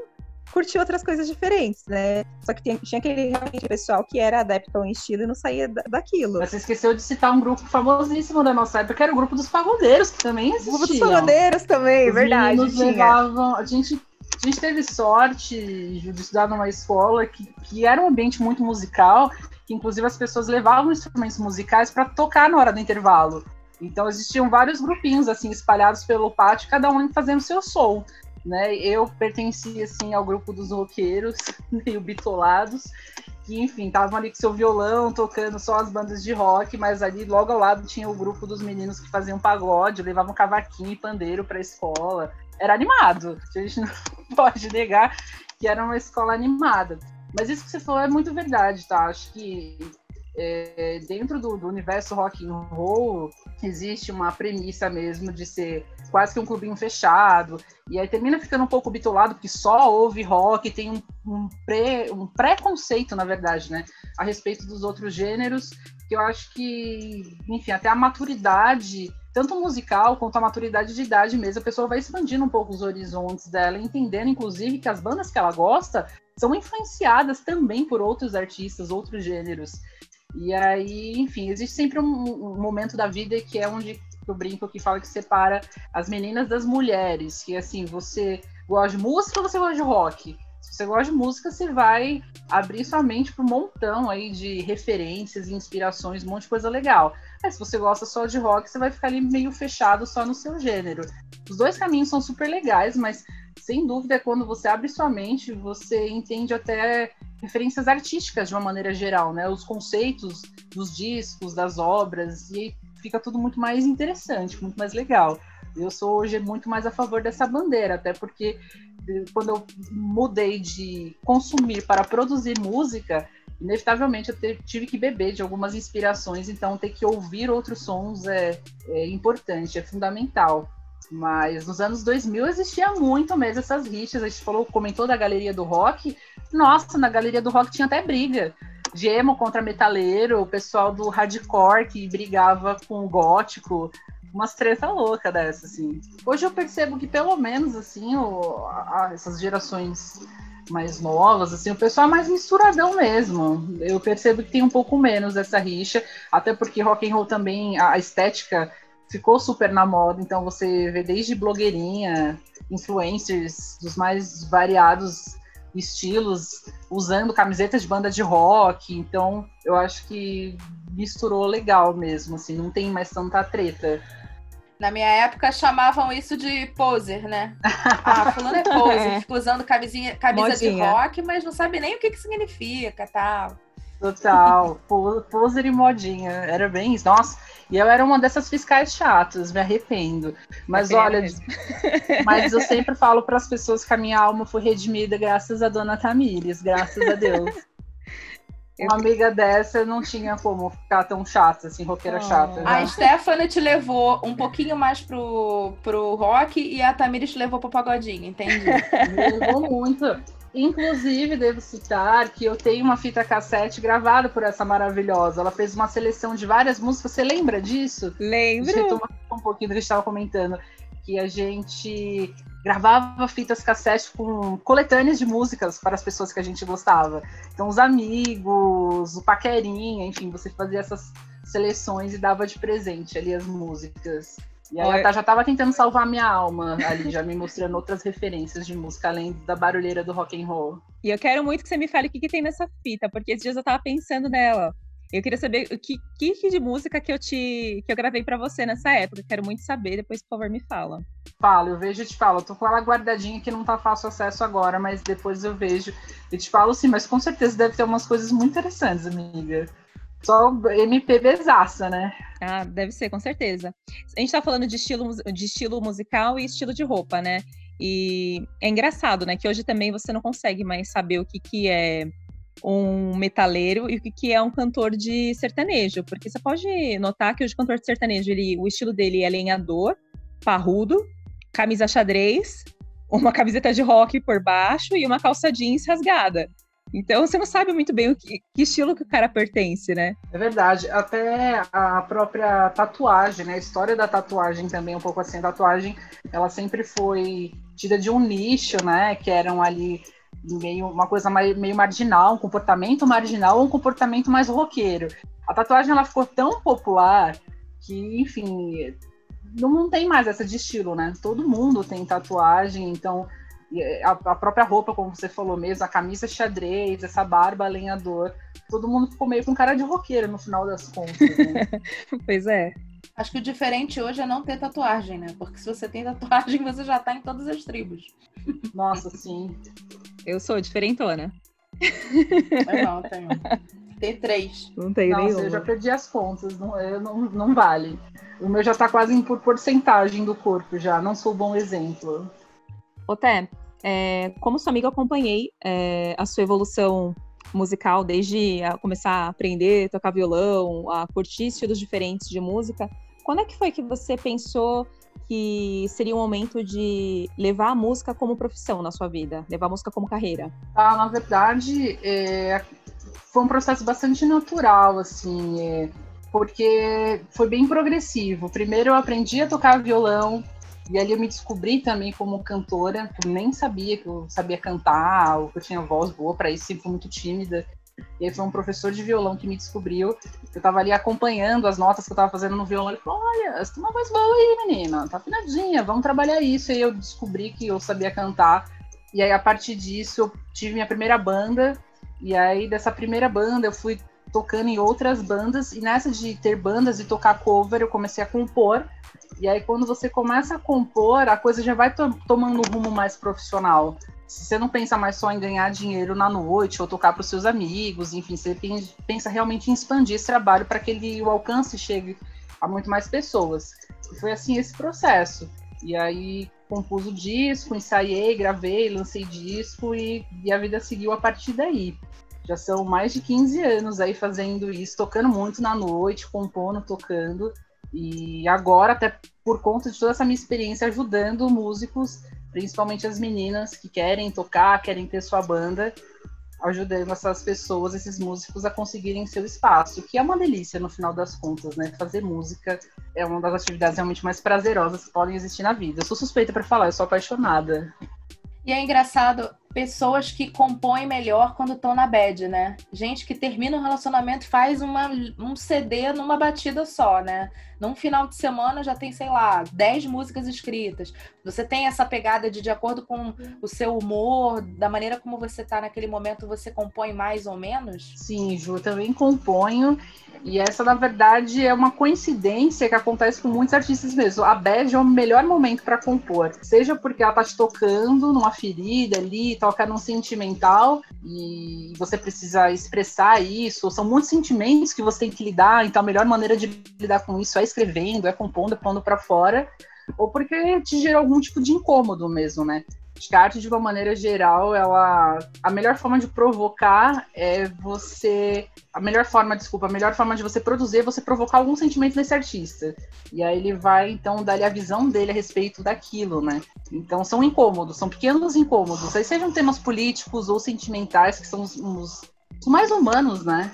[0.52, 2.24] curtir outras coisas diferentes, né?
[2.44, 3.32] Só que tinha, tinha aquele
[3.68, 6.40] pessoal que era adepto ao estilo e não saía daquilo.
[6.40, 9.36] Mas você esqueceu de citar um grupo famosíssimo da nossa época, que era o grupo
[9.36, 10.72] dos pagodeiros, que também existia.
[10.72, 12.60] O grupo dos pagodeiros também, Os verdade.
[12.60, 14.00] Levavam, a gente
[14.42, 15.56] a gente teve sorte
[16.00, 19.30] de estudar numa escola que, que era um ambiente muito musical,
[19.66, 23.44] que inclusive as pessoas levavam instrumentos musicais para tocar na hora do intervalo.
[23.80, 28.04] Então existiam vários grupinhos assim espalhados pelo pátio, cada um fazendo seu som
[28.44, 28.74] né?
[28.74, 31.36] Eu pertencia assim ao grupo dos roqueiros,
[31.70, 32.84] meio bitolados,
[33.50, 37.24] que enfim, estavam ali com seu violão, tocando só as bandas de rock, mas ali
[37.24, 41.44] logo ao lado tinha o grupo dos meninos que faziam pagode, levavam cavaquinho e pandeiro
[41.44, 42.32] para a escola.
[42.60, 43.40] Era animado.
[43.56, 43.90] A gente não
[44.36, 45.16] pode negar
[45.58, 47.00] que era uma escola animada.
[47.36, 49.06] Mas isso que você falou é muito verdade, tá?
[49.06, 49.76] Acho que
[50.36, 53.30] é, dentro do, do, universo rock and roll
[53.62, 57.56] existe uma premissa mesmo de ser quase que um clubinho fechado.
[57.88, 62.06] E aí termina ficando um pouco bitolado porque só ouve rock tem um, um, pré,
[62.12, 63.84] um preconceito na verdade né
[64.18, 65.70] a respeito dos outros gêneros
[66.08, 71.36] que eu acho que enfim até a maturidade tanto musical quanto a maturidade de idade
[71.36, 75.30] mesmo a pessoa vai expandindo um pouco os horizontes dela entendendo inclusive que as bandas
[75.30, 76.06] que ela gosta
[76.38, 79.72] são influenciadas também por outros artistas outros gêneros
[80.34, 84.68] e aí, enfim, existe sempre um, um momento da vida que é onde eu brinco
[84.68, 85.60] que fala que separa
[85.92, 90.38] as meninas das mulheres, que assim, você gosta de música ou você gosta de rock?
[90.60, 94.60] Se você gosta de música, você vai abrir sua mente para um montão aí de
[94.60, 97.14] referências e inspirações, um monte de coisa legal.
[97.42, 100.34] Mas se você gosta só de rock, você vai ficar ali meio fechado só no
[100.34, 101.02] seu gênero.
[101.50, 103.24] Os dois caminhos são super legais, mas
[103.58, 108.92] sem dúvida, quando você abre sua mente, você entende até referências artísticas de uma maneira
[108.92, 109.48] geral, né?
[109.48, 110.42] Os conceitos
[110.74, 115.38] dos discos, das obras, e fica tudo muito mais interessante, muito mais legal.
[115.76, 118.58] Eu sou hoje muito mais a favor dessa bandeira, até porque
[119.08, 123.28] eh, quando eu mudei de consumir para produzir música,
[123.60, 128.60] inevitavelmente eu tive que beber de algumas inspirações, então ter que ouvir outros sons é,
[128.88, 130.68] é importante, é fundamental.
[131.10, 134.22] Mas nos anos 2000 existia muito mesmo essas rixas.
[134.22, 136.16] A gente falou, comentou da galeria do rock.
[136.52, 138.54] Nossa, na galeria do rock tinha até briga.
[138.94, 143.90] Gemo contra metaleiro, o pessoal do hardcore que brigava com o gótico.
[144.34, 146.00] Umas treta louca dessa, assim.
[146.24, 150.20] Hoje eu percebo que pelo menos, assim, o, a, essas gerações
[150.70, 153.76] mais novas, assim, o pessoal é mais misturadão mesmo.
[153.80, 157.80] Eu percebo que tem um pouco menos essa rixa, até porque rock and roll também,
[157.80, 158.70] a estética
[159.10, 162.38] ficou super na moda, então você vê desde blogueirinha,
[162.70, 165.39] influencers dos mais variados
[165.78, 170.56] estilos, usando camisetas de banda de rock, então eu acho que
[170.90, 174.02] misturou legal mesmo, assim, não tem mais tanta treta.
[174.78, 177.54] Na minha época chamavam isso de poser, né?
[178.02, 179.20] Ah, fulano é poser, é.
[179.20, 180.72] fica usando camisinha, camisa Modinha.
[180.72, 183.58] de rock, mas não sabe nem o que, que significa, tal.
[184.00, 184.80] Total,
[185.30, 187.04] poser e modinha, era bem isso.
[187.04, 187.36] Nossa,
[187.70, 190.34] e eu era uma dessas fiscais chatas, me arrependo.
[190.66, 191.22] Mas é olha,
[192.24, 195.68] mas eu sempre falo para as pessoas que a minha alma foi redimida graças a
[195.68, 197.54] Dona Tamires, graças a Deus.
[198.80, 202.22] Uma amiga dessa não tinha como ficar tão chata, assim, roqueira oh.
[202.22, 202.62] chata.
[202.64, 207.60] A Stephanie te levou um pouquinho mais pro, pro rock e a Tamires te levou
[207.60, 208.64] pro pagodinho, entendi.
[209.12, 210.06] Me levou muito.
[210.52, 215.40] Inclusive, devo citar que eu tenho uma fita cassete gravada por essa maravilhosa.
[215.40, 217.12] Ela fez uma seleção de várias músicas.
[217.12, 218.14] Você lembra disso?
[218.18, 218.76] Lembro.
[218.76, 220.58] Eu tomar um pouquinho do que a gente estava comentando.
[221.04, 222.34] Que a gente
[222.64, 227.22] gravava fitas cassete com coletâneas de músicas para as pessoas que a gente gostava.
[227.54, 231.12] Então, os amigos, o paquerinha, enfim, você fazia essas
[231.44, 234.36] seleções e dava de presente ali as músicas.
[234.72, 235.12] E aí Olha...
[235.12, 239.32] já estava tentando salvar minha alma ali, já me mostrando outras referências de música, além
[239.46, 240.80] da barulheira do rock and roll.
[241.02, 243.32] E eu quero muito que você me fale o que, que tem nessa fita, porque
[243.32, 244.74] esses dias eu estava pensando nela.
[245.12, 248.38] Eu queria saber o que, que de música que eu te que eu gravei para
[248.38, 249.24] você nessa época.
[249.28, 251.02] Quero muito saber, depois, por favor, me fala.
[251.40, 252.38] Falo, eu vejo e te falo.
[252.38, 255.92] Eu tô com ela guardadinha que não tá fácil acesso agora, mas depois eu vejo
[256.30, 259.66] e te falo sim, mas com certeza deve ter umas coisas muito interessantes, amiga.
[260.22, 262.12] Só MPBzaça, né?
[262.40, 263.74] Ah, deve ser, com certeza.
[264.16, 267.40] A gente tá falando de estilo, de estilo musical e estilo de roupa, né?
[267.78, 269.36] E é engraçado, né?
[269.36, 272.06] Que hoje também você não consegue mais saber o que, que é
[272.62, 276.04] um metaleiro e o que, que é um cantor de sertanejo.
[276.04, 279.30] Porque você pode notar que hoje o cantor de sertanejo, ele, o estilo dele é
[279.30, 279.96] lenhador,
[280.44, 280.96] parrudo,
[281.52, 282.64] camisa xadrez,
[283.10, 286.50] uma camiseta de rock por baixo e uma calça jeans rasgada.
[286.92, 290.16] Então você não sabe muito bem o que, que, estilo que o cara pertence, né?
[290.32, 290.90] É verdade.
[290.90, 293.54] Até a própria tatuagem, né?
[293.54, 295.96] A história da tatuagem também, um pouco assim, a tatuagem,
[296.32, 299.14] ela sempre foi tida de um nicho, né?
[299.14, 300.02] Que eram ali
[300.42, 305.08] meio uma coisa meio marginal, um comportamento marginal ou um comportamento mais roqueiro.
[305.46, 307.36] A tatuagem ela ficou tão popular
[307.80, 308.94] que, enfim,
[309.58, 311.12] não, não tem mais essa de estilo, né?
[311.22, 313.26] Todo mundo tem tatuagem, então
[314.04, 318.34] a, a, própria roupa, como você falou mesmo, a camisa xadrez, essa barba lenhador,
[318.68, 321.18] todo mundo ficou meio com cara de roqueiro no final das contas.
[321.20, 321.68] Né?
[322.26, 322.72] pois é.
[323.16, 325.28] Acho que o diferente hoje é não ter tatuagem, né?
[325.38, 328.06] Porque se você tem tatuagem, você já tá em todas as tribos.
[328.74, 329.54] Nossa, sim.
[330.26, 331.32] Eu sou diferentona.
[331.80, 333.28] Eu não, tenho.
[334.00, 334.72] Tem três.
[334.76, 335.42] Não tem Nossa, nenhuma.
[335.42, 337.98] eu já perdi as contas, não, eu, não, não vale.
[338.40, 342.30] O meu já tá quase por porcentagem do corpo já, não sou um bom exemplo.
[343.10, 343.48] Ô, Té,
[343.82, 347.12] é, como sua amiga, acompanhei é, a sua evolução
[347.52, 352.88] musical desde a começar a aprender, tocar violão, a curtir estilos diferentes de música.
[353.24, 354.86] Quando é que foi que você pensou
[355.26, 359.70] que seria um momento de levar a música como profissão na sua vida, levar a
[359.70, 360.52] música como carreira?
[360.72, 362.64] Ah, na verdade, é,
[363.32, 365.90] foi um processo bastante natural, assim, é,
[366.30, 368.48] porque foi bem progressivo.
[368.48, 370.44] Primeiro eu aprendi a tocar violão,
[370.90, 375.38] e ali eu me descobri também como cantora, eu nem sabia que eu sabia cantar,
[375.38, 377.64] ou que eu tinha voz boa para isso, sempre fui muito tímida.
[378.18, 380.16] E aí foi um professor de violão que me descobriu.
[380.54, 382.90] Eu tava ali acompanhando as notas que eu tava fazendo no violão.
[382.90, 386.72] Ele falou: Olha, você tem uma voz boa aí, menina, tá afinadinha, vamos trabalhar isso.
[386.72, 388.68] E aí eu descobri que eu sabia cantar.
[389.12, 391.78] E aí, a partir disso, eu tive minha primeira banda.
[392.20, 394.00] E aí, dessa primeira banda, eu fui
[394.32, 395.72] tocando em outras bandas.
[395.72, 398.84] E nessa de ter bandas e tocar cover, eu comecei a compor.
[399.38, 402.90] E aí, quando você começa a compor, a coisa já vai to tomando um rumo
[402.90, 403.96] mais profissional.
[404.26, 407.44] Você não pensa mais só em ganhar dinheiro na noite ou tocar para os seus
[407.44, 408.56] amigos, enfim, você
[409.06, 412.16] pensa realmente em expandir esse trabalho para que ele, o alcance chegue
[412.60, 413.72] a muito mais pessoas.
[414.12, 415.50] E foi assim esse processo.
[415.82, 421.16] E aí compus o disco, ensaiei, gravei, lancei disco e, e a vida seguiu a
[421.16, 421.98] partir daí.
[422.44, 427.52] Já são mais de 15 anos aí fazendo isso, tocando muito na noite, compondo, tocando.
[427.92, 433.76] E agora, até por conta de toda essa minha experiência ajudando músicos principalmente as meninas
[433.76, 435.94] que querem tocar, querem ter sua banda,
[436.62, 441.12] ajudando essas pessoas, esses músicos a conseguirem seu espaço, que é uma delícia no final
[441.12, 441.92] das contas, né?
[441.98, 442.78] Fazer música
[443.14, 446.02] é uma das atividades realmente mais prazerosas que podem existir na vida.
[446.02, 447.94] Eu sou suspeita para falar, eu sou apaixonada.
[448.64, 452.76] E é engraçado, pessoas que compõem melhor quando estão na bad, né?
[452.92, 457.50] Gente que termina um relacionamento faz uma, um CD numa batida só, né?
[457.78, 461.14] Num final de semana já tem, sei lá, 10 músicas escritas.
[461.44, 465.64] Você tem essa pegada de, de acordo com o seu humor, da maneira como você
[465.64, 468.12] tá naquele momento, você compõe mais ou menos?
[468.16, 469.96] Sim, Ju, eu também componho.
[470.42, 474.42] E essa, na verdade, é uma coincidência que acontece com muitos artistas mesmo.
[474.42, 476.52] A bad é o melhor momento para compor.
[476.62, 482.70] Seja porque ela tá te tocando numa ferida ali, toca num sentimental, e você precisa
[482.70, 483.90] expressar isso.
[483.90, 486.66] São muitos sentimentos que você tem que lidar, então a melhor maneira de
[486.98, 489.68] lidar com isso é escrevendo, é compondo, é pondo para fora,
[490.16, 492.84] ou porque te gera algum tipo de incômodo mesmo, né?
[493.20, 495.38] Acho que a arte, de uma maneira geral, ela.
[495.62, 498.66] A melhor forma de provocar é você.
[498.94, 502.16] A melhor forma, desculpa, a melhor forma de você produzir é você provocar algum sentimento
[502.16, 502.96] nesse artista.
[503.30, 506.62] E aí ele vai, então, dar a visão dele a respeito daquilo, né?
[506.90, 509.14] Então são incômodos, são pequenos incômodos.
[509.14, 512.22] Aí sejam temas políticos ou sentimentais, que são os, os,
[512.58, 513.70] os mais humanos, né?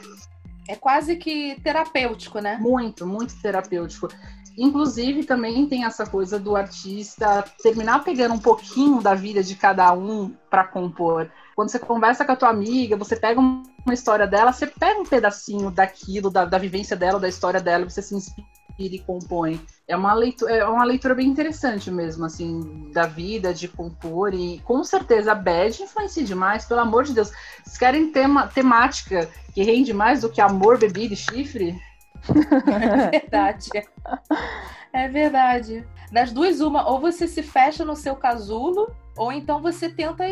[0.69, 2.59] É quase que terapêutico, né?
[2.61, 4.09] Muito, muito terapêutico.
[4.57, 9.93] Inclusive, também tem essa coisa do artista terminar pegando um pouquinho da vida de cada
[9.93, 11.31] um para compor.
[11.55, 15.05] Quando você conversa com a tua amiga, você pega uma história dela, você pega um
[15.05, 18.47] pedacinho daquilo, da, da vivência dela, da história dela, você se inspira
[18.79, 19.61] e compõe.
[19.89, 24.35] É uma, leitura, é uma leitura bem interessante mesmo, assim, da vida, de compor.
[24.35, 27.31] E com certeza a Bad influencia demais, pelo amor de Deus.
[27.63, 31.79] Vocês querem tema, temática que rende mais do que amor, bebida e chifre?
[32.67, 33.71] É verdade.
[34.93, 35.85] É verdade.
[36.11, 40.25] Das duas, uma, ou você se fecha no seu casulo, ou então você tenta,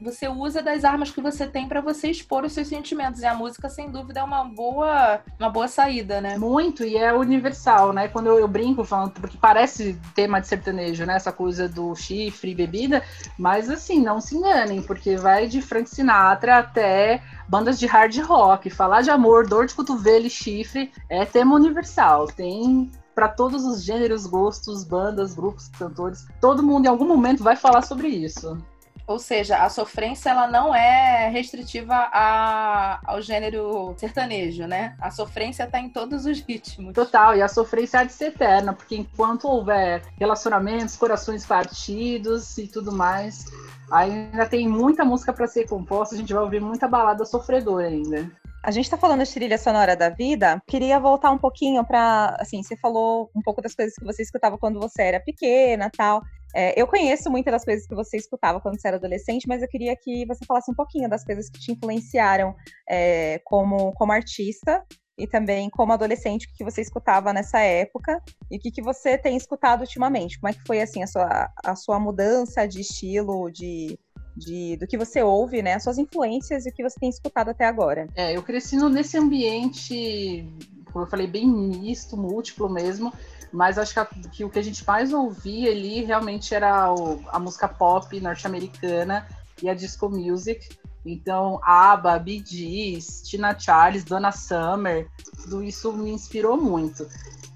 [0.00, 3.20] você usa das armas que você tem para você expor os seus sentimentos.
[3.22, 6.36] E a música, sem dúvida, é uma boa, uma boa saída, né?
[6.36, 8.08] Muito, e é universal, né?
[8.08, 11.14] Quando eu, eu brinco falando, porque parece tema de sertanejo, né?
[11.14, 13.02] Essa coisa do chifre e bebida,
[13.38, 18.68] mas assim, não se enganem, porque vai de Frank Sinatra até bandas de hard rock.
[18.70, 22.26] Falar de amor, dor de cotovelo e chifre é tema universal.
[22.26, 26.26] Tem para todos os gêneros, gostos, bandas, grupos, cantores.
[26.38, 28.58] Todo mundo em algum momento vai falar sobre isso.
[29.06, 34.96] Ou seja, a sofrência ela não é restritiva a, ao gênero sertanejo, né?
[35.00, 36.92] A sofrência está em todos os ritmos.
[36.92, 42.66] Total, e a sofrência há de ser eterna, porque enquanto houver relacionamentos, corações partidos e
[42.66, 43.46] tudo mais,
[43.90, 48.30] ainda tem muita música para ser composta, a gente vai ouvir muita balada sofredora ainda.
[48.66, 50.60] A gente está falando de trilha sonora da vida.
[50.66, 54.58] Queria voltar um pouquinho para, assim, você falou um pouco das coisas que você escutava
[54.58, 56.20] quando você era pequena, tal.
[56.52, 59.68] É, eu conheço muitas das coisas que você escutava quando você era adolescente, mas eu
[59.68, 62.56] queria que você falasse um pouquinho das coisas que te influenciaram
[62.90, 64.84] é, como, como artista
[65.16, 69.16] e também como adolescente, o que você escutava nessa época e o que, que você
[69.16, 70.40] tem escutado ultimamente.
[70.40, 73.96] Como é que foi assim a sua, a sua mudança de estilo, de
[74.36, 75.74] de, do que você ouve, né?
[75.74, 78.08] As suas influências e o que você tem escutado até agora.
[78.14, 80.46] É, eu cresci nesse ambiente,
[80.92, 83.12] como eu falei, bem misto, múltiplo mesmo.
[83.52, 87.20] Mas acho que, a, que o que a gente mais ouvia ali realmente era o,
[87.28, 89.26] a música pop norte-americana
[89.62, 90.68] e a disco music.
[91.04, 95.08] Então, ABBA, Bee Gees, Tina Charles, Donna Summer,
[95.42, 97.06] tudo isso me inspirou muito.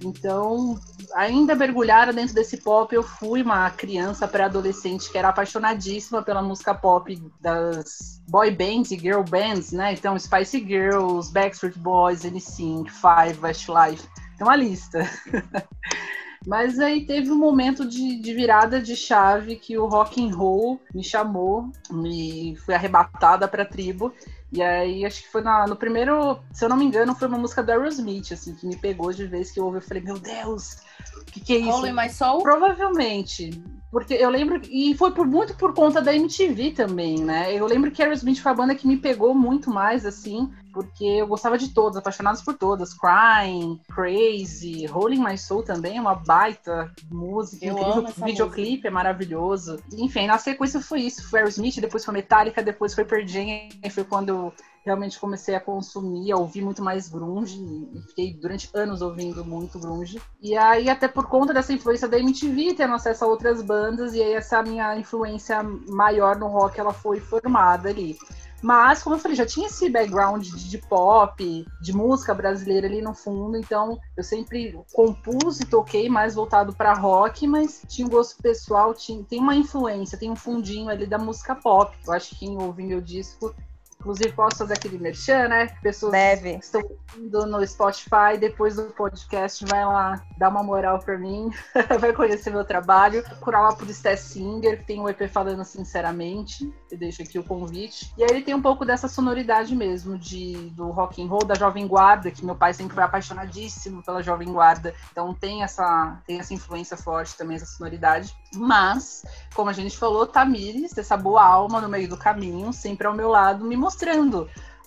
[0.03, 0.79] Então,
[1.15, 6.75] ainda mergulhada dentro desse pop, eu fui uma criança pré-adolescente que era apaixonadíssima pela música
[6.75, 9.93] pop das boy bands e girl bands, né?
[9.93, 14.09] Então, Spice Girls, Backstreet Boys, NSYNC, Five, Westlife.
[14.39, 15.01] Tem uma lista.
[16.47, 20.81] Mas aí teve um momento de, de, virada de chave que o rock and roll
[20.95, 24.13] me chamou, me fui arrebatada para a tribo
[24.53, 27.39] e aí, acho que foi na, no primeiro, se eu não me engano, foi uma
[27.39, 29.79] música do Aerosmith, assim, que me pegou de vez que eu ouvi.
[29.79, 30.79] Eu falei, meu Deus,
[31.21, 31.71] o que, que é isso?
[31.71, 32.43] Holy My Soul?
[32.43, 33.51] Provavelmente.
[33.91, 37.53] Porque eu lembro, e foi por, muito por conta da MTV também, né?
[37.53, 41.27] Eu lembro que Aerosmith foi a banda que me pegou muito mais, assim, porque eu
[41.27, 42.95] gostava de todas, apaixonados por todas.
[42.95, 47.67] Crying, Crazy, Rolling My Soul também é uma baita música.
[47.67, 48.25] Eu incrível.
[48.25, 48.89] videoclipe música.
[48.89, 49.81] é maravilhoso.
[49.93, 51.29] Enfim, na sequência foi isso.
[51.29, 54.53] Foi Aerosmith, depois foi Metallica, depois foi Pearl Jam, foi quando
[54.85, 57.59] realmente comecei a consumir, a ouvir muito mais grunge
[57.95, 60.21] e fiquei durante anos ouvindo muito grunge.
[60.41, 64.23] E aí até por conta dessa influência da MTV, tendo acesso a outras bandas e
[64.23, 68.17] aí essa minha influência maior no rock ela foi formada ali.
[68.63, 73.01] Mas, como eu falei, já tinha esse background de, de, pop, de música brasileira ali
[73.01, 78.11] no fundo, então eu sempre compus e toquei mais voltado para rock, mas tinha um
[78.11, 81.97] gosto pessoal, tinha, tem uma influência, tem um fundinho ali da música pop.
[82.07, 83.55] Eu acho que quem ouve meu disco
[84.01, 85.67] Inclusive, posso fazer aquele merchan, né?
[85.83, 86.55] Pessoas Deve.
[86.55, 86.83] que estão
[87.19, 91.51] indo no Spotify, depois do podcast, vai lá dar uma moral pra mim,
[92.01, 93.23] vai conhecer meu trabalho.
[93.23, 96.73] Procurar lá por Sté Singer, que tem um EP falando sinceramente.
[96.91, 98.11] Eu deixo aqui o convite.
[98.17, 101.55] E aí ele tem um pouco dessa sonoridade mesmo, de, do rock and roll, da
[101.55, 104.95] Jovem Guarda, que meu pai sempre foi apaixonadíssimo pela Jovem Guarda.
[105.13, 108.35] Então tem essa, tem essa influência forte também, essa sonoridade.
[108.57, 113.13] Mas, como a gente falou, Tamires, essa boa alma no meio do caminho, sempre ao
[113.13, 113.90] meu lado, me mostrando.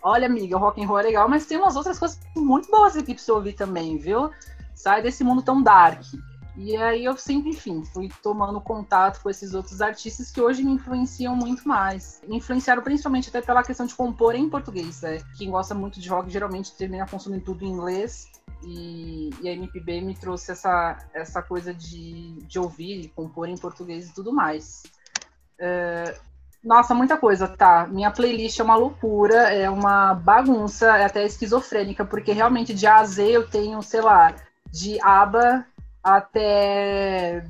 [0.01, 2.97] Olha, amiga, o rock and roll é legal, mas tem umas outras coisas muito boas
[2.97, 4.29] aqui pra você ouvir também, viu?
[4.75, 6.03] Sai desse mundo tão dark.
[6.55, 10.73] E aí eu sempre, enfim, fui tomando contato com esses outros artistas que hoje me
[10.73, 12.21] influenciam muito mais.
[12.27, 15.19] Me influenciaram principalmente até pela questão de compor em português, né?
[15.37, 18.29] Quem gosta muito de rock geralmente termina consumindo tudo em inglês.
[18.61, 23.57] E, e a MPB me trouxe essa, essa coisa de, de ouvir e compor em
[23.57, 24.83] português e tudo mais.
[25.57, 26.15] É,
[26.63, 27.85] nossa, muita coisa, tá?
[27.87, 32.97] Minha playlist é uma loucura, é uma bagunça, é até esquizofrênica, porque realmente de A
[32.99, 34.33] a Z eu tenho, sei lá,
[34.71, 35.65] de aba
[36.01, 37.45] até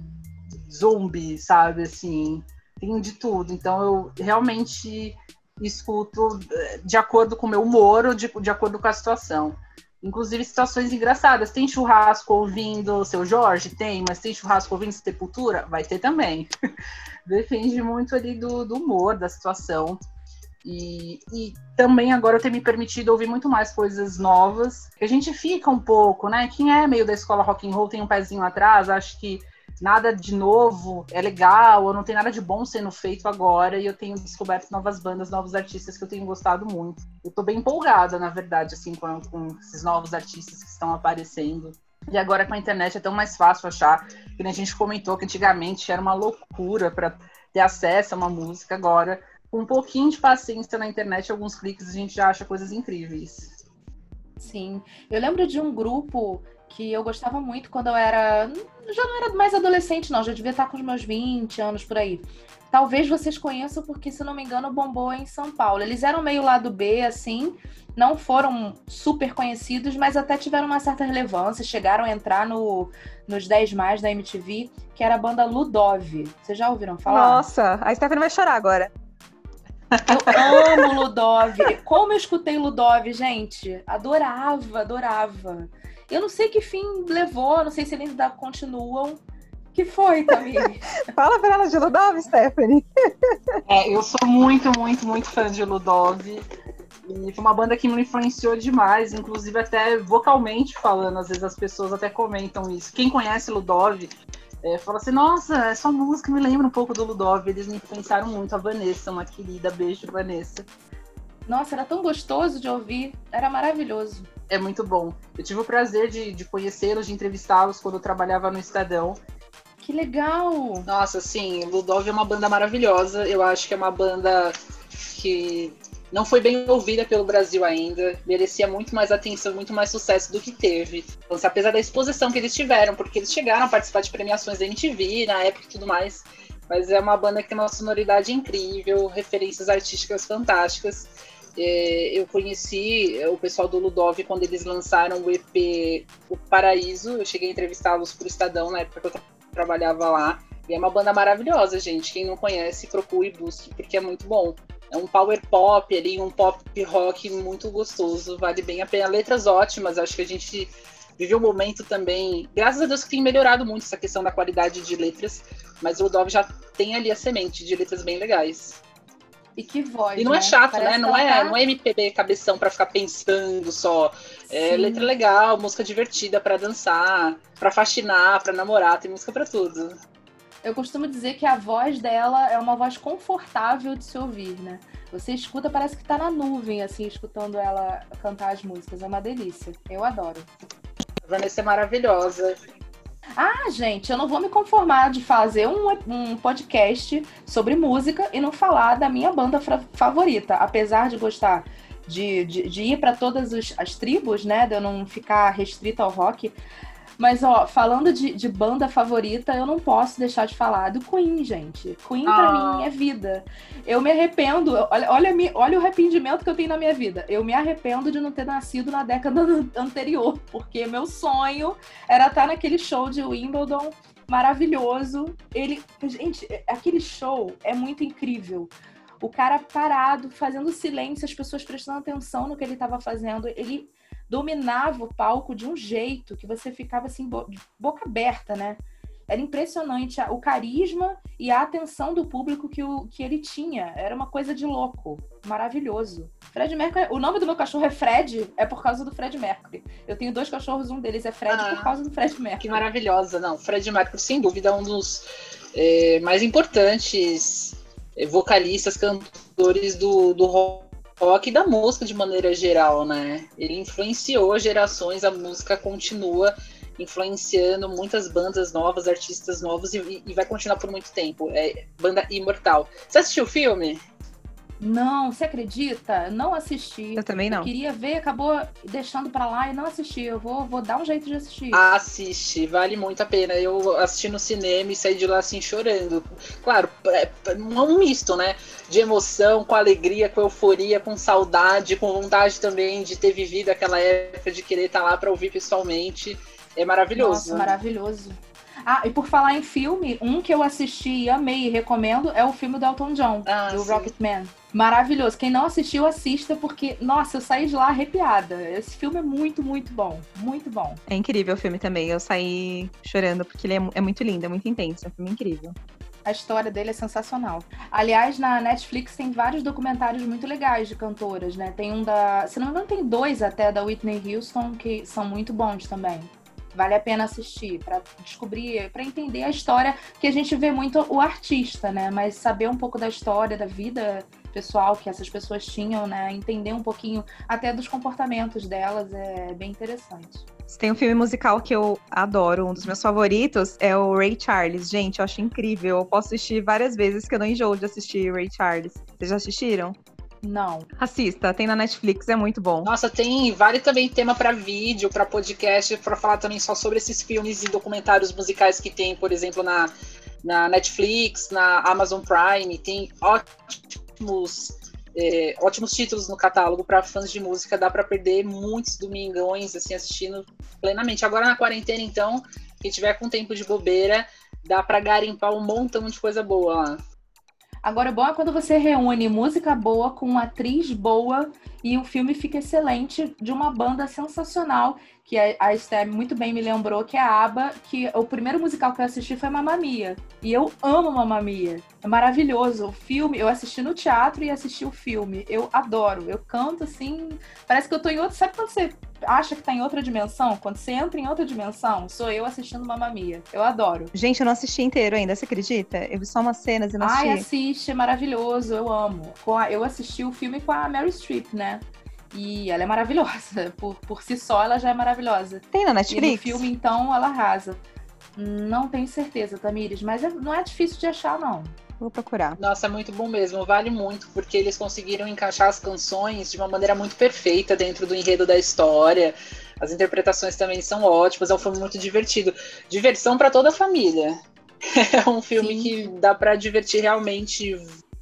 [0.71, 1.83] zombie, sabe?
[1.83, 2.43] Assim,
[2.79, 3.53] tenho de tudo.
[3.53, 5.15] Então eu realmente
[5.61, 9.55] escuto eh, de acordo com o meu humor ou de, de acordo com a situação.
[10.01, 11.51] Inclusive situações engraçadas.
[11.51, 13.69] Tem churrasco ouvindo seu Jorge?
[13.69, 15.65] Tem, mas tem churrasco ouvindo Sepultura?
[15.69, 16.47] Vai ter também.
[17.25, 19.97] Depende muito ali do, do humor, da situação.
[20.65, 24.89] E, e, também agora eu tenho me permitido ouvir muito mais coisas novas.
[25.01, 26.47] A gente fica um pouco, né?
[26.47, 29.41] Quem é meio da escola rock and roll tem um pezinho atrás, acho que
[29.81, 33.85] nada de novo é legal, ou não tem nada de bom sendo feito agora, e
[33.85, 37.03] eu tenho descoberto novas bandas, novos artistas que eu tenho gostado muito.
[37.23, 41.71] Eu tô bem empolgada, na verdade, assim, com, com esses novos artistas que estão aparecendo.
[42.11, 45.25] E agora com a internet é tão mais fácil achar, que a gente comentou que
[45.25, 47.17] antigamente era uma loucura para
[47.51, 49.21] ter acesso a uma música, agora
[49.53, 53.63] com um pouquinho de paciência na internet, alguns cliques, a gente já acha coisas incríveis.
[54.35, 54.81] Sim.
[55.11, 58.47] Eu lembro de um grupo que eu gostava muito quando eu era.
[58.47, 61.99] Já não era mais adolescente, não, já devia estar com os meus 20 anos por
[61.99, 62.19] aí.
[62.73, 65.83] Talvez vocês conheçam, porque, se não me engano, bombou em São Paulo.
[65.83, 67.55] Eles eram meio lado B, assim,
[67.95, 72.89] não foram super conhecidos, mas até tiveram uma certa relevância, chegaram a entrar no,
[73.27, 76.27] nos 10 mais da MTV, que era a banda Ludov.
[76.41, 77.35] Vocês já ouviram falar?
[77.35, 78.91] Nossa, a Stephanie vai chorar agora.
[80.35, 81.55] Eu amo Ludov.
[81.85, 83.83] Como eu escutei Ludov, gente?
[83.85, 85.69] Adorava, adorava.
[86.09, 89.19] Eu não sei que fim levou, não sei se eles ainda continuam.
[89.73, 90.79] Que foi, Tamir?
[91.15, 92.85] Fala pra ela de Ludov, Stephanie.
[93.67, 96.21] É, eu sou muito, muito, muito fã de Ludov.
[96.27, 101.55] E foi uma banda que me influenciou demais, inclusive até vocalmente falando, às vezes as
[101.55, 102.93] pessoas até comentam isso.
[102.93, 104.07] Quem conhece Ludov
[104.63, 108.27] é, fala assim, nossa, essa música me lembra um pouco do Ludov, eles me influenciaram
[108.27, 110.65] muito, a Vanessa, uma querida, beijo Vanessa.
[111.47, 114.23] Nossa, era tão gostoso de ouvir, era maravilhoso.
[114.49, 115.13] É muito bom.
[115.37, 119.15] Eu tive o prazer de, de conhecê-los, de entrevistá-los quando eu trabalhava no Estadão.
[119.85, 120.81] Que legal!
[120.85, 123.27] Nossa, sim, Ludov é uma banda maravilhosa.
[123.27, 124.53] Eu acho que é uma banda
[125.17, 125.73] que
[126.09, 130.39] não foi bem ouvida pelo Brasil ainda, merecia muito mais atenção, muito mais sucesso do
[130.39, 131.03] que teve.
[131.25, 134.65] Então, apesar da exposição que eles tiveram, porque eles chegaram a participar de premiações da
[134.65, 136.23] MTV na época e tudo mais,
[136.69, 141.07] mas é uma banda que tem uma sonoridade incrível, referências artísticas fantásticas.
[141.57, 147.17] É, eu conheci o pessoal do Ludov quando eles lançaram o EP O Paraíso.
[147.17, 149.11] Eu cheguei a entrevistá-los por Estadão na época que eu
[149.53, 150.39] trabalhava lá.
[150.67, 152.13] E é uma banda maravilhosa, gente.
[152.13, 154.55] Quem não conhece, procure e busque, porque é muito bom.
[154.91, 159.07] É um power pop ali, um pop rock muito gostoso, vale bem a pena.
[159.07, 160.69] Letras ótimas, acho que a gente
[161.17, 164.81] vive um momento também, graças a Deus que tem melhorado muito essa questão da qualidade
[164.81, 165.43] de letras,
[165.81, 166.43] mas o Ludov já
[166.75, 168.81] tem ali a semente de letras bem legais.
[169.55, 170.19] E que voz.
[170.19, 170.39] E não é né?
[170.39, 170.97] é chato, Parece né?
[170.97, 171.43] Não é, tá...
[171.43, 174.11] não é MPB cabeção para ficar pensando só.
[174.49, 174.77] É Sim.
[174.77, 179.95] letra legal, música divertida para dançar, para faxinar, para namorar, tem música para tudo.
[180.63, 184.79] Eu costumo dizer que a voz dela é uma voz confortável de se ouvir, né?
[185.11, 189.03] Você escuta, parece que tá na nuvem, assim, escutando ela cantar as músicas.
[189.03, 189.73] É uma delícia.
[189.89, 190.41] Eu adoro.
[191.23, 192.55] A Vanessa é maravilhosa.
[193.35, 198.39] Ah, gente, eu não vou me conformar de fazer um, um podcast sobre música e
[198.39, 199.59] não falar da minha banda
[199.93, 200.55] favorita.
[200.55, 201.63] Apesar de gostar
[202.07, 204.67] de, de, de ir para todas os, as tribos, né?
[204.67, 206.51] De eu não ficar restrita ao rock.
[207.17, 211.43] Mas, ó, falando de, de, banda favorita, eu não posso deixar de falar do Queen,
[211.43, 211.97] gente.
[212.07, 212.77] Queen, pra ah.
[212.77, 213.45] mim, é vida.
[213.85, 217.25] Eu me arrependo, olha, olha, olha o arrependimento que eu tenho na minha vida.
[217.29, 219.41] Eu me arrependo de não ter nascido na década
[219.77, 221.75] anterior, porque meu sonho
[222.07, 223.91] era estar naquele show de Wimbledon
[224.27, 225.35] maravilhoso.
[225.53, 228.67] Ele, gente, aquele show é muito incrível
[229.21, 233.47] o cara parado, fazendo silêncio, as pessoas prestando atenção no que ele estava fazendo.
[233.47, 233.89] Ele
[234.33, 237.29] dominava o palco de um jeito que você ficava assim,
[237.79, 238.75] boca aberta, né?
[239.27, 243.93] Era impressionante o carisma e a atenção do público que, o, que ele tinha.
[243.95, 246.31] Era uma coisa de louco, maravilhoso.
[246.51, 249.83] Fred Mercury, o nome do meu cachorro é Fred, é por causa do Fred Mercury.
[250.07, 252.61] Eu tenho dois cachorros, um deles é Fred ah, por causa do Fred Mercury.
[252.63, 253.55] Que maravilhosa, não.
[253.55, 255.27] Fred Mercury, sem dúvida, é um dos
[255.75, 257.75] é, mais importantes
[258.17, 263.47] é, vocalistas, cantores do, do rock rock e da música de maneira geral, né?
[263.57, 266.55] Ele influenciou gerações, a música continua
[266.99, 271.49] influenciando muitas bandas novas, artistas novos e, e vai continuar por muito tempo.
[271.53, 272.87] É banda imortal.
[273.07, 273.99] Você assistiu o filme?
[274.83, 276.29] Não, você acredita?
[276.29, 277.15] Não assisti.
[277.15, 277.59] Eu também não.
[277.59, 280.23] Eu queria ver, acabou deixando pra lá e não assisti.
[280.23, 281.73] Eu vou, vou dar um jeito de assistir.
[281.73, 283.53] Assiste, vale muito a pena.
[283.53, 286.21] Eu assisti no cinema e saí de lá assim chorando.
[286.63, 288.55] Claro, é, é um misto, né?
[288.93, 293.99] De emoção, com alegria, com euforia, com saudade, com vontade também de ter vivido aquela
[293.99, 296.37] época, de querer estar lá pra ouvir pessoalmente.
[296.77, 297.49] É maravilhoso.
[297.49, 298.29] Nossa, maravilhoso.
[298.85, 302.45] Ah, e por falar em filme, um que eu assisti e amei e recomendo é
[302.45, 304.43] o filme do Elton John, ah, do Rocketman.
[304.71, 305.39] Maravilhoso.
[305.39, 308.61] Quem não assistiu, assista, porque, nossa, eu saí de lá arrepiada.
[308.61, 310.21] Esse filme é muito, muito bom.
[310.37, 310.93] Muito bom.
[311.09, 312.09] É incrível o filme também.
[312.09, 315.05] Eu saí chorando, porque ele é, é muito lindo, é muito intenso.
[315.05, 315.73] É um filme incrível.
[316.25, 317.63] A história dele é sensacional.
[317.91, 321.71] Aliás, na Netflix tem vários documentários muito legais de cantoras, né?
[321.75, 322.47] Tem um da.
[322.47, 326.19] Se não me engano, tem dois até da Whitney Houston que são muito bons também
[326.75, 331.05] vale a pena assistir para descobrir, para entender a história, que a gente vê muito
[331.07, 332.09] o artista, né?
[332.09, 336.31] Mas saber um pouco da história, da vida pessoal que essas pessoas tinham, né?
[336.31, 340.45] Entender um pouquinho até dos comportamentos delas é bem interessante.
[340.79, 344.89] Tem um filme musical que eu adoro, um dos meus favoritos é o Ray Charles.
[344.89, 345.97] Gente, eu acho incrível.
[345.97, 348.93] Eu posso assistir várias vezes que eu não enjoo de assistir Ray Charles.
[349.17, 349.93] Vocês já assistiram?
[350.41, 350.79] Não.
[350.99, 352.83] Assista, tem na Netflix, é muito bom.
[352.83, 357.21] Nossa, tem, vale também tema para vídeo, para podcast, para falar também só sobre esses
[357.21, 359.89] filmes e documentários musicais que tem, por exemplo, na,
[360.43, 363.09] na Netflix, na Amazon Prime, tem
[364.23, 364.77] ótimos
[365.15, 369.93] é, ótimos títulos no catálogo para fãs de música, dá para perder muitos domingões assim
[369.93, 370.43] assistindo
[370.81, 371.23] plenamente.
[371.23, 372.41] Agora na quarentena, então,
[372.81, 374.27] quem tiver com tempo de bobeira,
[374.65, 376.97] dá para garimpar um montão de coisa boa lá.
[377.81, 381.51] Agora, o bom é quando você reúne música boa com uma atriz boa
[381.83, 386.61] e o filme fica excelente de uma banda sensacional que a Esther muito bem me
[386.61, 390.17] lembrou, que é a ABBA, que o primeiro musical que eu assisti foi Mamma Mia.
[390.41, 391.79] E eu amo Mamma Mia.
[392.01, 392.87] É maravilhoso.
[392.87, 395.45] O filme, eu assisti no teatro e assisti o filme.
[395.47, 396.29] Eu adoro.
[396.29, 397.29] Eu canto assim,
[397.65, 398.35] parece que eu tô em outro...
[398.35, 398.89] Sabe quando você
[399.25, 400.57] acha que tá em outra dimensão?
[400.57, 403.41] Quando você entra em outra dimensão, sou eu assistindo Mamma Mia.
[403.53, 404.05] Eu adoro.
[404.13, 405.99] Gente, eu não assisti inteiro ainda, você acredita?
[405.99, 407.27] Eu vi só umas cenas e não assisti.
[407.29, 409.33] Ai, assiste, é maravilhoso, eu amo.
[409.69, 411.72] Eu assisti o filme com a Mary Streep, né?
[412.33, 413.73] E ela é maravilhosa.
[413.77, 415.61] Por, por si só, ela já é maravilhosa.
[415.71, 416.27] Tem na Netflix?
[416.27, 417.77] E no filme, então, ela arrasa.
[418.35, 421.63] Não tenho certeza, Tamires, mas é, não é difícil de achar, não.
[421.99, 422.57] Vou procurar.
[422.59, 423.65] Nossa, é muito bom mesmo.
[423.65, 428.15] Vale muito, porque eles conseguiram encaixar as canções de uma maneira muito perfeita dentro do
[428.15, 429.33] enredo da história.
[429.79, 431.49] As interpretações também são ótimas.
[431.49, 432.53] É um filme muito divertido.
[432.89, 434.37] Diversão para toda a família.
[435.25, 435.81] É um filme Sim.
[435.81, 437.73] que dá para divertir realmente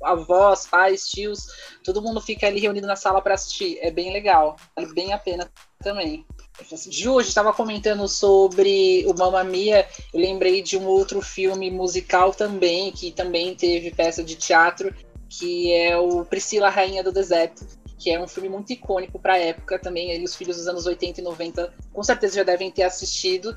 [0.04, 1.47] avós, pais, tios,
[1.84, 3.78] todo mundo fica ali reunido na sala para assistir.
[3.82, 5.49] É bem legal, vale bem a pena
[5.84, 6.26] também.
[6.89, 11.72] Ju, a gente estava comentando sobre o Mamma Mia, eu lembrei de um outro filme
[11.72, 14.93] musical também, que também teve peça de teatro,
[15.30, 17.66] que é o Priscila Rainha do Deserto,
[17.97, 21.22] que é um filme muito icônico para a época também, os filhos dos anos 80
[21.22, 23.56] e 90 com certeza já devem ter assistido,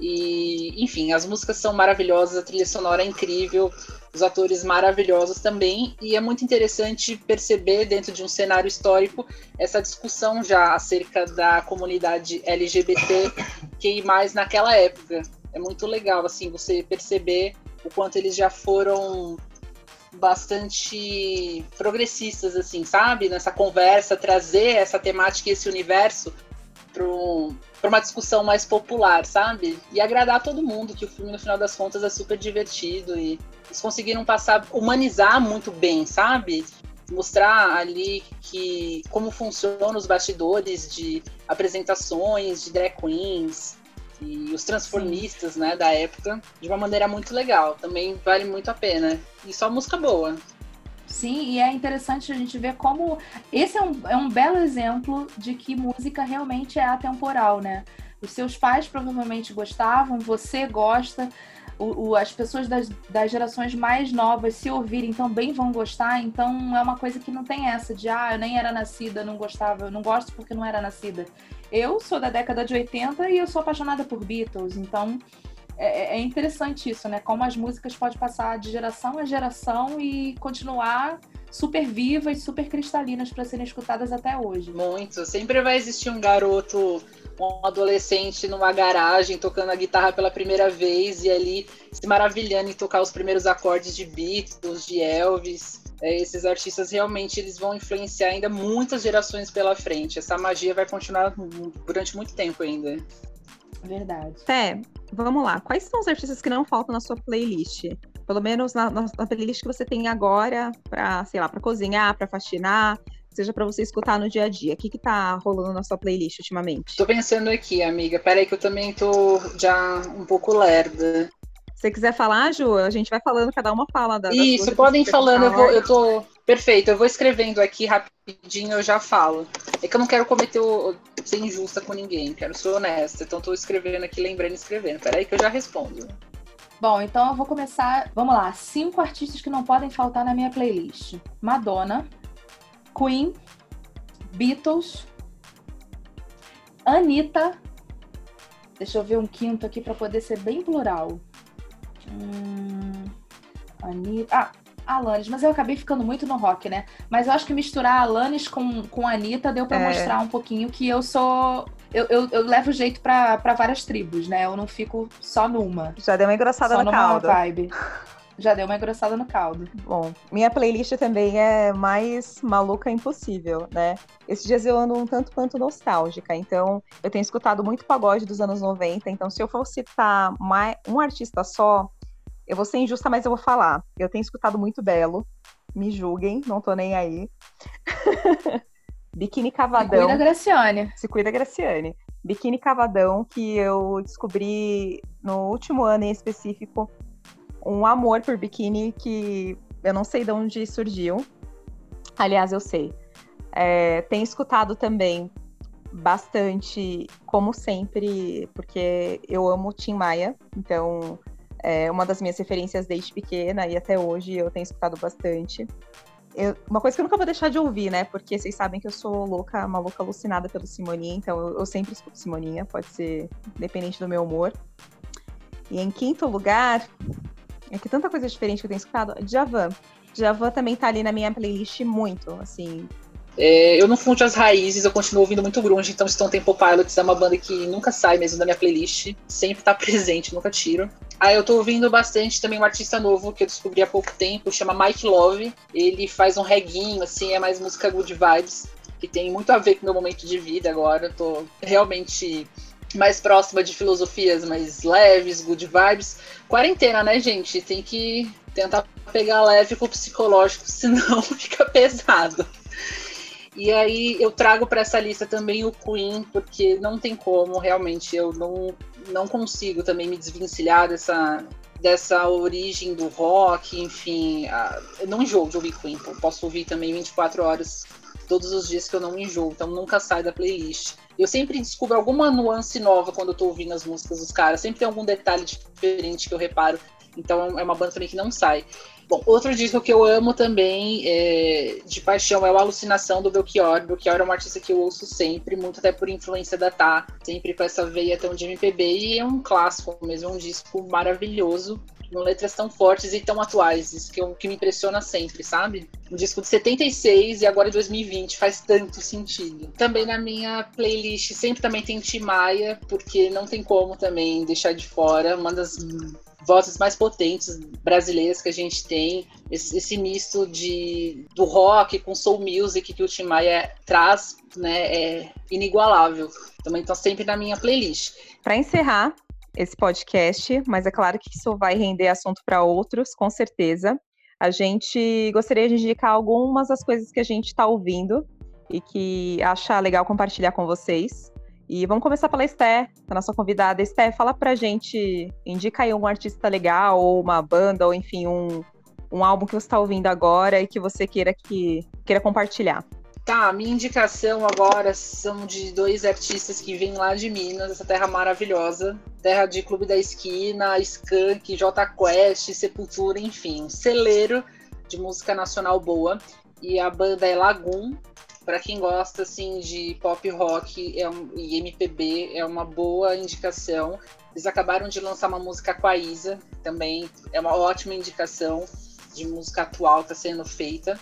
[0.00, 3.72] e, enfim, as músicas são maravilhosas, a trilha sonora é incrível,
[4.12, 9.26] os atores maravilhosos também, e é muito interessante perceber dentro de um cenário histórico
[9.58, 13.32] essa discussão já acerca da comunidade LGBT
[13.78, 15.22] que mais naquela época.
[15.52, 19.38] É muito legal assim você perceber o quanto eles já foram
[20.12, 23.28] bastante progressistas assim, sabe?
[23.28, 26.32] Nessa conversa trazer essa temática e esse universo
[27.80, 29.78] para uma discussão mais popular, sabe?
[29.92, 33.38] E agradar todo mundo, que o filme, no final das contas, é super divertido e
[33.66, 36.64] eles conseguiram passar, humanizar muito bem, sabe?
[37.10, 43.76] Mostrar ali que como funcionam os bastidores de apresentações de drag queens
[44.20, 47.76] e os transformistas, né, da época, de uma maneira muito legal.
[47.80, 49.20] Também vale muito a pena.
[49.44, 50.36] E só música boa.
[51.06, 53.18] Sim, e é interessante a gente ver como.
[53.52, 57.84] Esse é um, é um belo exemplo de que música realmente é atemporal, né?
[58.20, 61.28] Os seus pais provavelmente gostavam, você gosta,
[61.78, 66.20] o, o, as pessoas das, das gerações mais novas, se ouvirem, também vão gostar.
[66.22, 69.36] Então é uma coisa que não tem essa de, ah, eu nem era nascida, não
[69.36, 71.26] gostava, eu não gosto porque não era nascida.
[71.70, 75.18] Eu sou da década de 80 e eu sou apaixonada por Beatles, então
[75.78, 77.20] é, é, interessante isso, né?
[77.20, 81.20] Como as músicas podem passar de geração a geração e continuar
[81.50, 84.72] super vivas, super cristalinas para serem escutadas até hoje.
[84.72, 85.24] Muito.
[85.26, 87.02] Sempre vai existir um garoto,
[87.38, 92.74] um adolescente numa garagem tocando a guitarra pela primeira vez e ali se maravilhando em
[92.74, 95.84] tocar os primeiros acordes de Beatles, de Elvis.
[96.02, 100.18] É, esses artistas realmente eles vão influenciar ainda muitas gerações pela frente.
[100.18, 101.34] Essa magia vai continuar
[101.86, 102.98] durante muito tempo ainda.
[103.82, 104.44] Verdade.
[104.44, 104.80] Té,
[105.12, 105.60] vamos lá.
[105.60, 107.84] Quais são os artistas que não faltam na sua playlist?
[108.26, 112.16] Pelo menos na, na, na playlist que você tem agora para, sei lá, para cozinhar,
[112.16, 112.98] para faxinar,
[113.30, 114.74] seja para você escutar no dia a dia.
[114.74, 116.96] O que que tá rolando na sua playlist ultimamente?
[116.96, 118.18] Tô pensando aqui, amiga.
[118.18, 121.30] Peraí que eu também tô já um pouco lerda.
[121.74, 124.30] Se você quiser falar, Ju, a gente vai falando, cada uma fala da.
[124.32, 126.24] Isso, podem ir falando, eu, vou, eu tô.
[126.46, 129.48] Perfeito, eu vou escrevendo aqui rapidinho, eu já falo.
[129.82, 130.94] É que eu não quero cometer o.
[131.24, 133.24] ser injusta com ninguém, quero ser honesta.
[133.24, 135.00] Então tô escrevendo aqui, lembrando e escrevendo.
[135.00, 136.06] Peraí que eu já respondo.
[136.80, 138.12] Bom, então eu vou começar.
[138.14, 142.06] Vamos lá, cinco artistas que não podem faltar na minha playlist: Madonna,
[142.96, 143.32] Queen,
[144.34, 145.04] Beatles,
[146.84, 147.58] Anitta.
[148.78, 151.18] Deixa eu ver um quinto aqui para poder ser bem plural.
[152.08, 153.04] Hum,
[153.82, 154.36] Anitta.
[154.36, 154.52] Ah,
[154.86, 156.84] Alanis, mas eu acabei ficando muito no rock, né?
[157.10, 159.88] Mas eu acho que misturar Alanis com, com Anitta deu para é.
[159.88, 161.68] mostrar um pouquinho que eu sou.
[161.92, 164.44] Eu, eu, eu levo jeito para várias tribos, né?
[164.44, 165.94] Eu não fico só numa.
[165.96, 167.26] Já deu uma engrossada só no numa caldo.
[167.26, 167.70] vibe.
[168.38, 169.66] Já deu uma engrossada no caldo.
[169.82, 173.94] Bom, minha playlist também é mais maluca impossível, né?
[174.28, 178.40] Esses dias eu ando um tanto quanto nostálgica, então eu tenho escutado muito pagode dos
[178.40, 180.34] anos 90, então se eu for citar
[180.86, 181.90] um artista só,
[182.46, 183.82] eu vou ser injusta, mas eu vou falar.
[183.98, 185.26] Eu tenho escutado muito Belo.
[185.74, 187.28] Me julguem, não tô nem aí.
[189.14, 190.00] Biquíni Cavadão.
[190.00, 190.92] Se cuida, Graciane.
[190.96, 191.96] Se cuida, Graciane.
[192.22, 196.90] Biquíni Cavadão, que eu descobri no último ano em específico
[197.64, 201.24] um amor por biquíni que eu não sei de onde surgiu.
[202.16, 202.92] Aliás, eu sei.
[203.52, 205.30] É, tenho escutado também
[205.92, 211.18] bastante, como sempre, porque eu amo Tim Maia, então
[211.66, 215.66] é uma das minhas referências desde pequena e até hoje eu tenho escutado bastante.
[216.32, 218.04] Eu, uma coisa que eu nunca vou deixar de ouvir, né?
[218.04, 221.66] Porque vocês sabem que eu sou louca, uma louca alucinada pelo Simoninha, então eu, eu
[221.66, 224.52] sempre escuto Simoninha, pode ser independente do meu humor.
[225.68, 226.86] E em quinto lugar,
[227.68, 229.70] é que tanta coisa diferente que eu tenho escutado, Javan.
[230.14, 232.88] Javan também tá ali na minha playlist muito, assim,
[233.38, 236.96] é, eu não funde as raízes, eu continuo ouvindo muito grunge, então Stone Temple Pilots
[236.96, 240.88] é uma banda que nunca sai mesmo da minha playlist, sempre tá presente, nunca tiro.
[241.18, 244.52] Aí eu tô ouvindo bastante também um artista novo que eu descobri há pouco tempo,
[244.52, 245.52] chama Mike Love.
[245.72, 248.66] Ele faz um reguinho, assim, é mais música good vibes,
[249.00, 251.06] que tem muito a ver com o meu momento de vida agora.
[251.06, 252.46] Eu tô realmente
[252.94, 256.18] mais próxima de filosofias mais leves, good vibes.
[256.48, 257.62] Quarentena, né, gente?
[257.62, 262.46] Tem que tentar pegar leve com o psicológico, senão fica pesado.
[263.56, 268.14] E aí eu trago para essa lista também o Queen, porque não tem como, realmente,
[268.14, 268.74] eu não,
[269.08, 271.42] não consigo também me desvencilhar dessa,
[271.80, 274.46] dessa origem do rock, enfim.
[275.00, 277.84] eu não enjoo de ouvir Queen, eu posso ouvir também 24 horas
[278.28, 280.94] todos os dias que eu não enjoo, então nunca sai da playlist.
[281.18, 284.80] Eu sempre descubro alguma nuance nova quando eu tô ouvindo as músicas dos caras, sempre
[284.80, 286.78] tem algum detalhe diferente que eu reparo.
[287.16, 288.66] Então é uma banda também que não sai.
[289.08, 293.86] Bom, outro disco que eu amo também, é, de paixão, é o Alucinação do Belchior.
[293.86, 297.54] Belchior é um artista que eu ouço sempre, muito até por influência da Tá, sempre
[297.54, 301.80] com essa veia tão de MPB, e é um clássico mesmo, é um disco maravilhoso,
[302.12, 305.88] com letras tão fortes e tão atuais, isso que, eu, que me impressiona sempre, sabe?
[306.10, 309.68] Um disco de 76 e agora de 2020, faz tanto sentido.
[309.78, 314.86] Também na minha playlist sempre também tem Timaya, porque não tem como também deixar de
[314.86, 315.78] fora, uma das
[316.46, 322.14] vozes mais potentes brasileiras que a gente tem, esse, esse misto de, do rock com
[322.14, 326.30] soul music que o Tim Maia traz, né, é inigualável.
[326.62, 328.14] Também está sempre na minha playlist.
[328.42, 329.14] Para encerrar
[329.56, 333.98] esse podcast, mas é claro que isso vai render assunto para outros, com certeza.
[334.38, 338.26] A gente gostaria de indicar algumas das coisas que a gente está ouvindo
[338.70, 341.32] e que acha legal compartilhar com vocês.
[341.68, 343.82] E vamos começar pela Esté, a nossa convidada.
[343.82, 348.62] Esté, fala pra gente, indica aí um artista legal, ou uma banda, ou enfim, um,
[349.10, 352.84] um álbum que você está ouvindo agora e que você queira que queira compartilhar.
[353.24, 358.06] Tá, minha indicação agora são de dois artistas que vêm lá de Minas, essa terra
[358.06, 364.44] maravilhosa, terra de Clube da Esquina, Skank, J Quest, Sepultura, enfim, um celeiro
[364.86, 366.18] de música nacional boa.
[366.62, 367.96] E a banda é Lagoon,
[368.46, 373.98] para quem gosta assim de pop rock é um, e MPB é uma boa indicação.
[374.30, 378.64] Eles acabaram de lançar uma música com a Isa, também é uma ótima indicação
[379.12, 380.98] de música atual está sendo feita.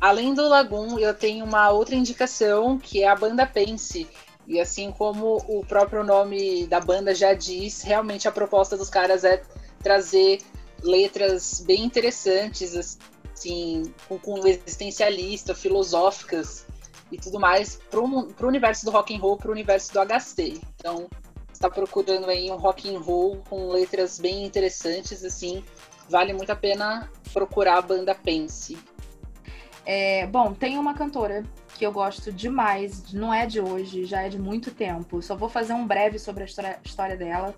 [0.00, 4.08] Além do Lagoon, eu tenho uma outra indicação que é a banda Pense.
[4.46, 9.22] E assim como o próprio nome da banda já diz, realmente a proposta dos caras
[9.22, 9.40] é
[9.80, 10.40] trazer
[10.82, 12.98] letras bem interessantes,
[13.34, 16.66] assim, com, com existencialista, filosóficas
[17.10, 20.60] e tudo mais, para o universo do rock and roll, para o universo do HC.
[20.76, 21.08] Então,
[21.52, 25.62] está procurando aí um rock and roll com letras bem interessantes, assim,
[26.08, 28.78] vale muito a pena procurar a banda Pense.
[29.86, 31.44] É, bom, tem uma cantora
[31.76, 35.20] que eu gosto demais, não é de hoje, já é de muito tempo.
[35.20, 37.54] Só vou fazer um breve sobre a história, dela.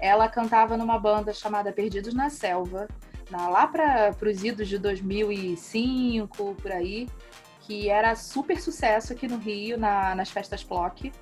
[0.00, 2.88] Ela cantava numa banda chamada Perdidos na Selva,
[3.30, 7.08] lá para os idos de 2005, por aí,
[7.62, 11.12] que era super sucesso aqui no Rio, na, nas festas Plock.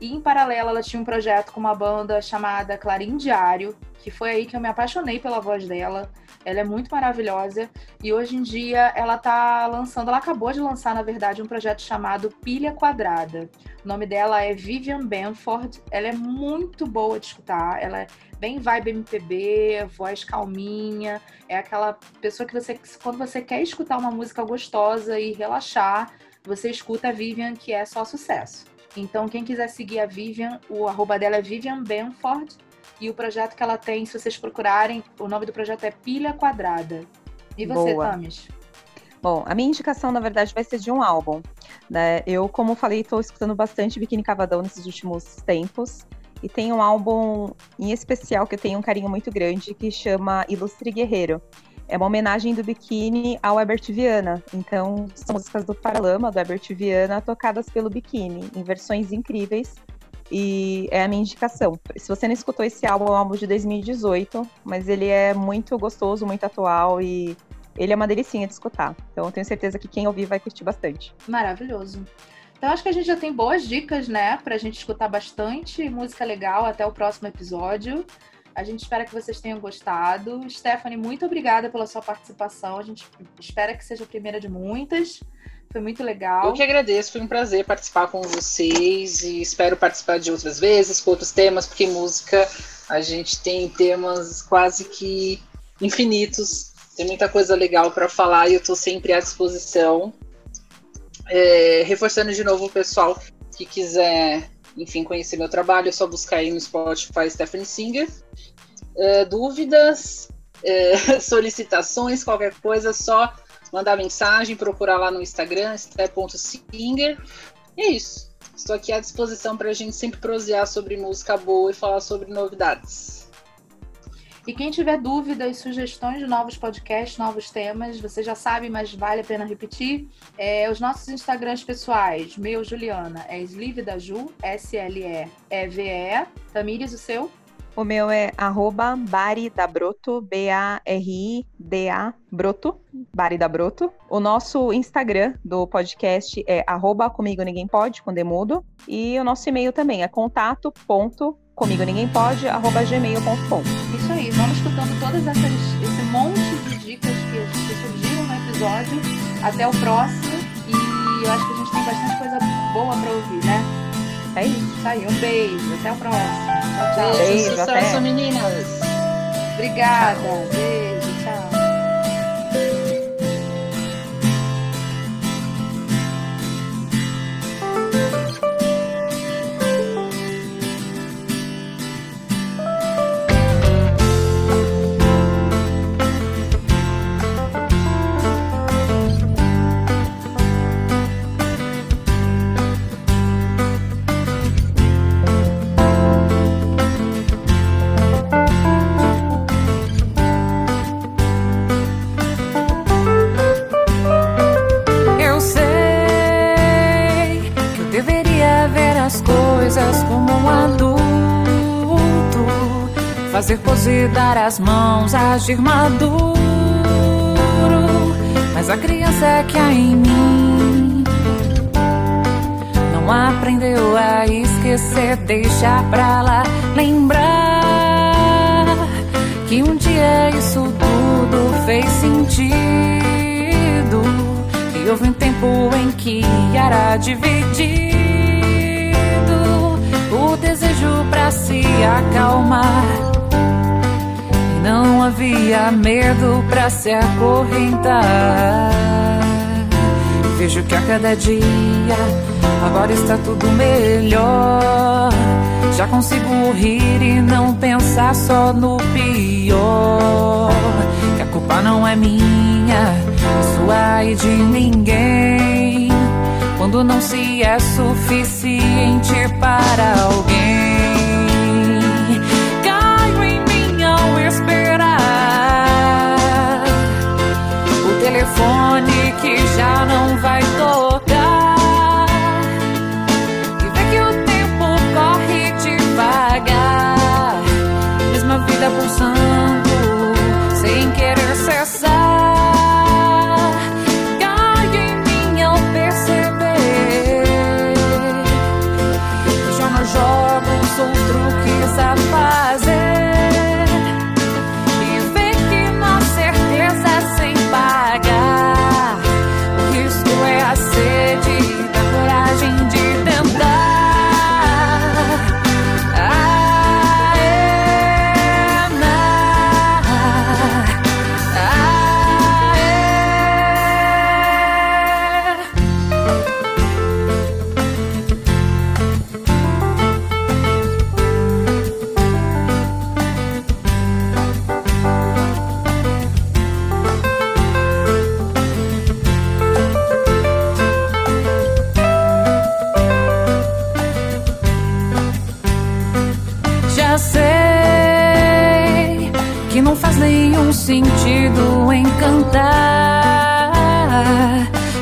[0.00, 4.30] E em paralelo, ela tinha um projeto com uma banda chamada Clarim Diário, que foi
[4.30, 6.10] aí que eu me apaixonei pela voz dela.
[6.44, 7.70] Ela é muito maravilhosa
[8.02, 11.80] e hoje em dia ela tá lançando, ela acabou de lançar, na verdade, um projeto
[11.80, 13.48] chamado Pilha Quadrada.
[13.82, 15.80] O nome dela é Vivian Benford.
[15.90, 18.06] Ela é muito boa de escutar, ela é
[18.38, 21.18] bem vibe MPB, voz calminha,
[21.48, 26.68] é aquela pessoa que você quando você quer escutar uma música gostosa e relaxar, você
[26.68, 28.73] escuta a Vivian, que é só sucesso.
[28.96, 32.56] Então, quem quiser seguir a Vivian, o arroba dela é Vivian Benford.
[33.00, 36.32] E o projeto que ela tem, se vocês procurarem, o nome do projeto é Pilha
[36.32, 37.04] Quadrada.
[37.58, 38.10] E você, Boa.
[38.10, 38.48] Tamis?
[39.20, 41.40] Bom, a minha indicação, na verdade, vai ser de um álbum.
[41.88, 42.22] Né?
[42.26, 46.06] Eu, como falei, estou escutando bastante Biquíni Cavadão nesses últimos tempos.
[46.42, 50.44] E tem um álbum em especial que eu tenho um carinho muito grande, que chama
[50.48, 51.40] Ilustre Guerreiro.
[51.94, 54.42] É uma homenagem do Biquíni ao Herbert Viana.
[54.52, 59.76] Então, são músicas do Paralama, do Herbert Viana, tocadas pelo Biquíni, em versões incríveis.
[60.28, 61.78] E é a minha indicação.
[61.96, 65.78] Se você não escutou esse álbum, é um álbum de 2018, mas ele é muito
[65.78, 67.36] gostoso, muito atual e
[67.78, 68.96] ele é uma delicinha de escutar.
[69.12, 71.14] Então eu tenho certeza que quem ouvir vai curtir bastante.
[71.28, 72.04] Maravilhoso.
[72.58, 76.24] Então acho que a gente já tem boas dicas, né, pra gente escutar bastante música
[76.24, 78.04] legal até o próximo episódio.
[78.54, 80.48] A gente espera que vocês tenham gostado.
[80.48, 82.78] Stephanie, muito obrigada pela sua participação.
[82.78, 83.04] A gente
[83.40, 85.20] espera que seja a primeira de muitas.
[85.72, 86.46] Foi muito legal.
[86.46, 91.00] Eu que agradeço, foi um prazer participar com vocês e espero participar de outras vezes,
[91.00, 92.48] com outros temas, porque música
[92.88, 95.42] a gente tem temas quase que
[95.80, 96.72] infinitos.
[96.96, 100.12] Tem muita coisa legal para falar e eu estou sempre à disposição.
[101.26, 103.20] É, reforçando de novo o pessoal
[103.56, 108.08] que quiser, enfim, conhecer meu trabalho, é só buscar aí no Spotify Stephanie Singer.
[108.96, 110.28] É, dúvidas,
[110.62, 113.32] é, solicitações, qualquer coisa, só
[113.72, 117.20] mandar mensagem, procurar lá no Instagram, step.singer.
[117.76, 118.32] E é isso.
[118.56, 122.32] Estou aqui à disposição para a gente sempre prosear sobre música boa e falar sobre
[122.32, 123.23] novidades.
[124.46, 129.22] E quem tiver dúvidas, sugestões de novos podcasts, novos temas, você já sabe, mas vale
[129.22, 130.06] a pena repetir.
[130.36, 136.26] É, os nossos Instagrams pessoais, meu, Juliana, é Sleeve da Ju, S-L-E-E-V-E.
[136.52, 137.30] Tamires, o seu?
[137.76, 142.78] O meu é arroba Baridabroto, B-A-R-I-D-A Broto,
[143.12, 143.92] Baridabroto.
[144.08, 148.64] O nosso Instagram do podcast é arroba comigo ninguém pode, com demudo.
[148.86, 153.62] E o nosso e-mail também é contato ponto comigo ninguém pode, arroba gmail.com.
[153.96, 154.30] Isso aí,
[154.64, 155.52] escutando todas essas,
[155.82, 159.00] esse monte de dicas que, que surgiram no episódio.
[159.42, 160.38] Até o próximo.
[160.66, 162.38] E eu acho que a gente tem bastante coisa
[162.72, 163.62] boa para ouvir, né?
[164.36, 164.74] É isso.
[164.78, 165.74] Isso aí, um beijo.
[165.80, 166.24] Até o próximo.
[166.24, 167.16] Tchau, tchau.
[167.18, 168.00] Beijo, Sucesso, até.
[168.00, 168.80] meninas.
[169.54, 170.18] Obrigada.
[170.52, 170.93] Beijo.
[213.44, 216.32] Fazer pose, dar as mãos, agir maduro.
[218.54, 221.04] Mas a criança é que há em mim
[222.92, 226.42] não aprendeu a esquecer, deixar pra lá,
[226.74, 228.64] lembrar
[229.46, 232.54] que um dia isso tudo fez sentido.
[234.74, 236.22] E houve um tempo em que
[236.54, 237.93] era dividido
[240.14, 243.14] o desejo pra se acalmar
[244.64, 248.70] não havia medo para se acorrentar.
[250.38, 251.96] Vejo que a cada dia
[252.64, 255.10] agora está tudo melhor.
[255.76, 260.50] Já consigo rir e não pensar só no pior.
[261.16, 265.43] Que a culpa não é minha, é sua e de ninguém.
[266.64, 270.63] Quando não se é suficiente para alguém.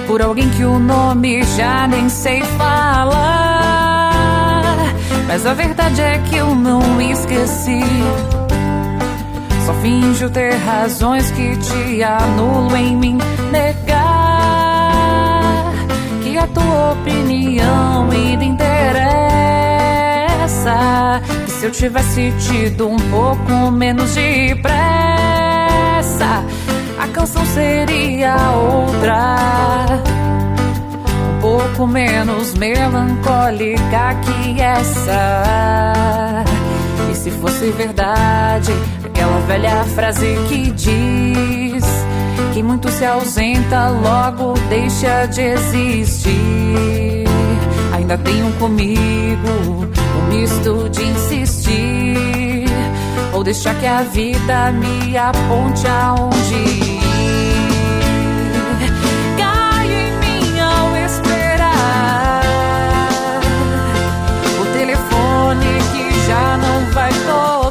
[0.07, 4.13] Por alguém que o nome já nem sei falar.
[5.27, 7.81] Mas a verdade é que eu não esqueci.
[9.65, 13.19] Só finjo ter razões que te anulo em mim
[13.51, 14.13] negar
[16.23, 18.83] que a tua opinião me interessa.
[21.47, 24.83] Que se eu tivesse tido um pouco menos de pressa
[27.03, 29.37] a canção seria outra.
[31.37, 36.45] Um pouco menos melancólica que essa.
[37.11, 38.73] E se fosse verdade,
[39.05, 41.85] aquela velha frase que diz
[42.55, 47.25] que muito se ausenta, logo deixa de existir.
[47.95, 49.49] Ainda tenho comigo
[50.19, 52.67] um misto de insistir
[53.33, 56.92] ou deixar que a vida me aponte aonde
[66.95, 67.62] Vẫn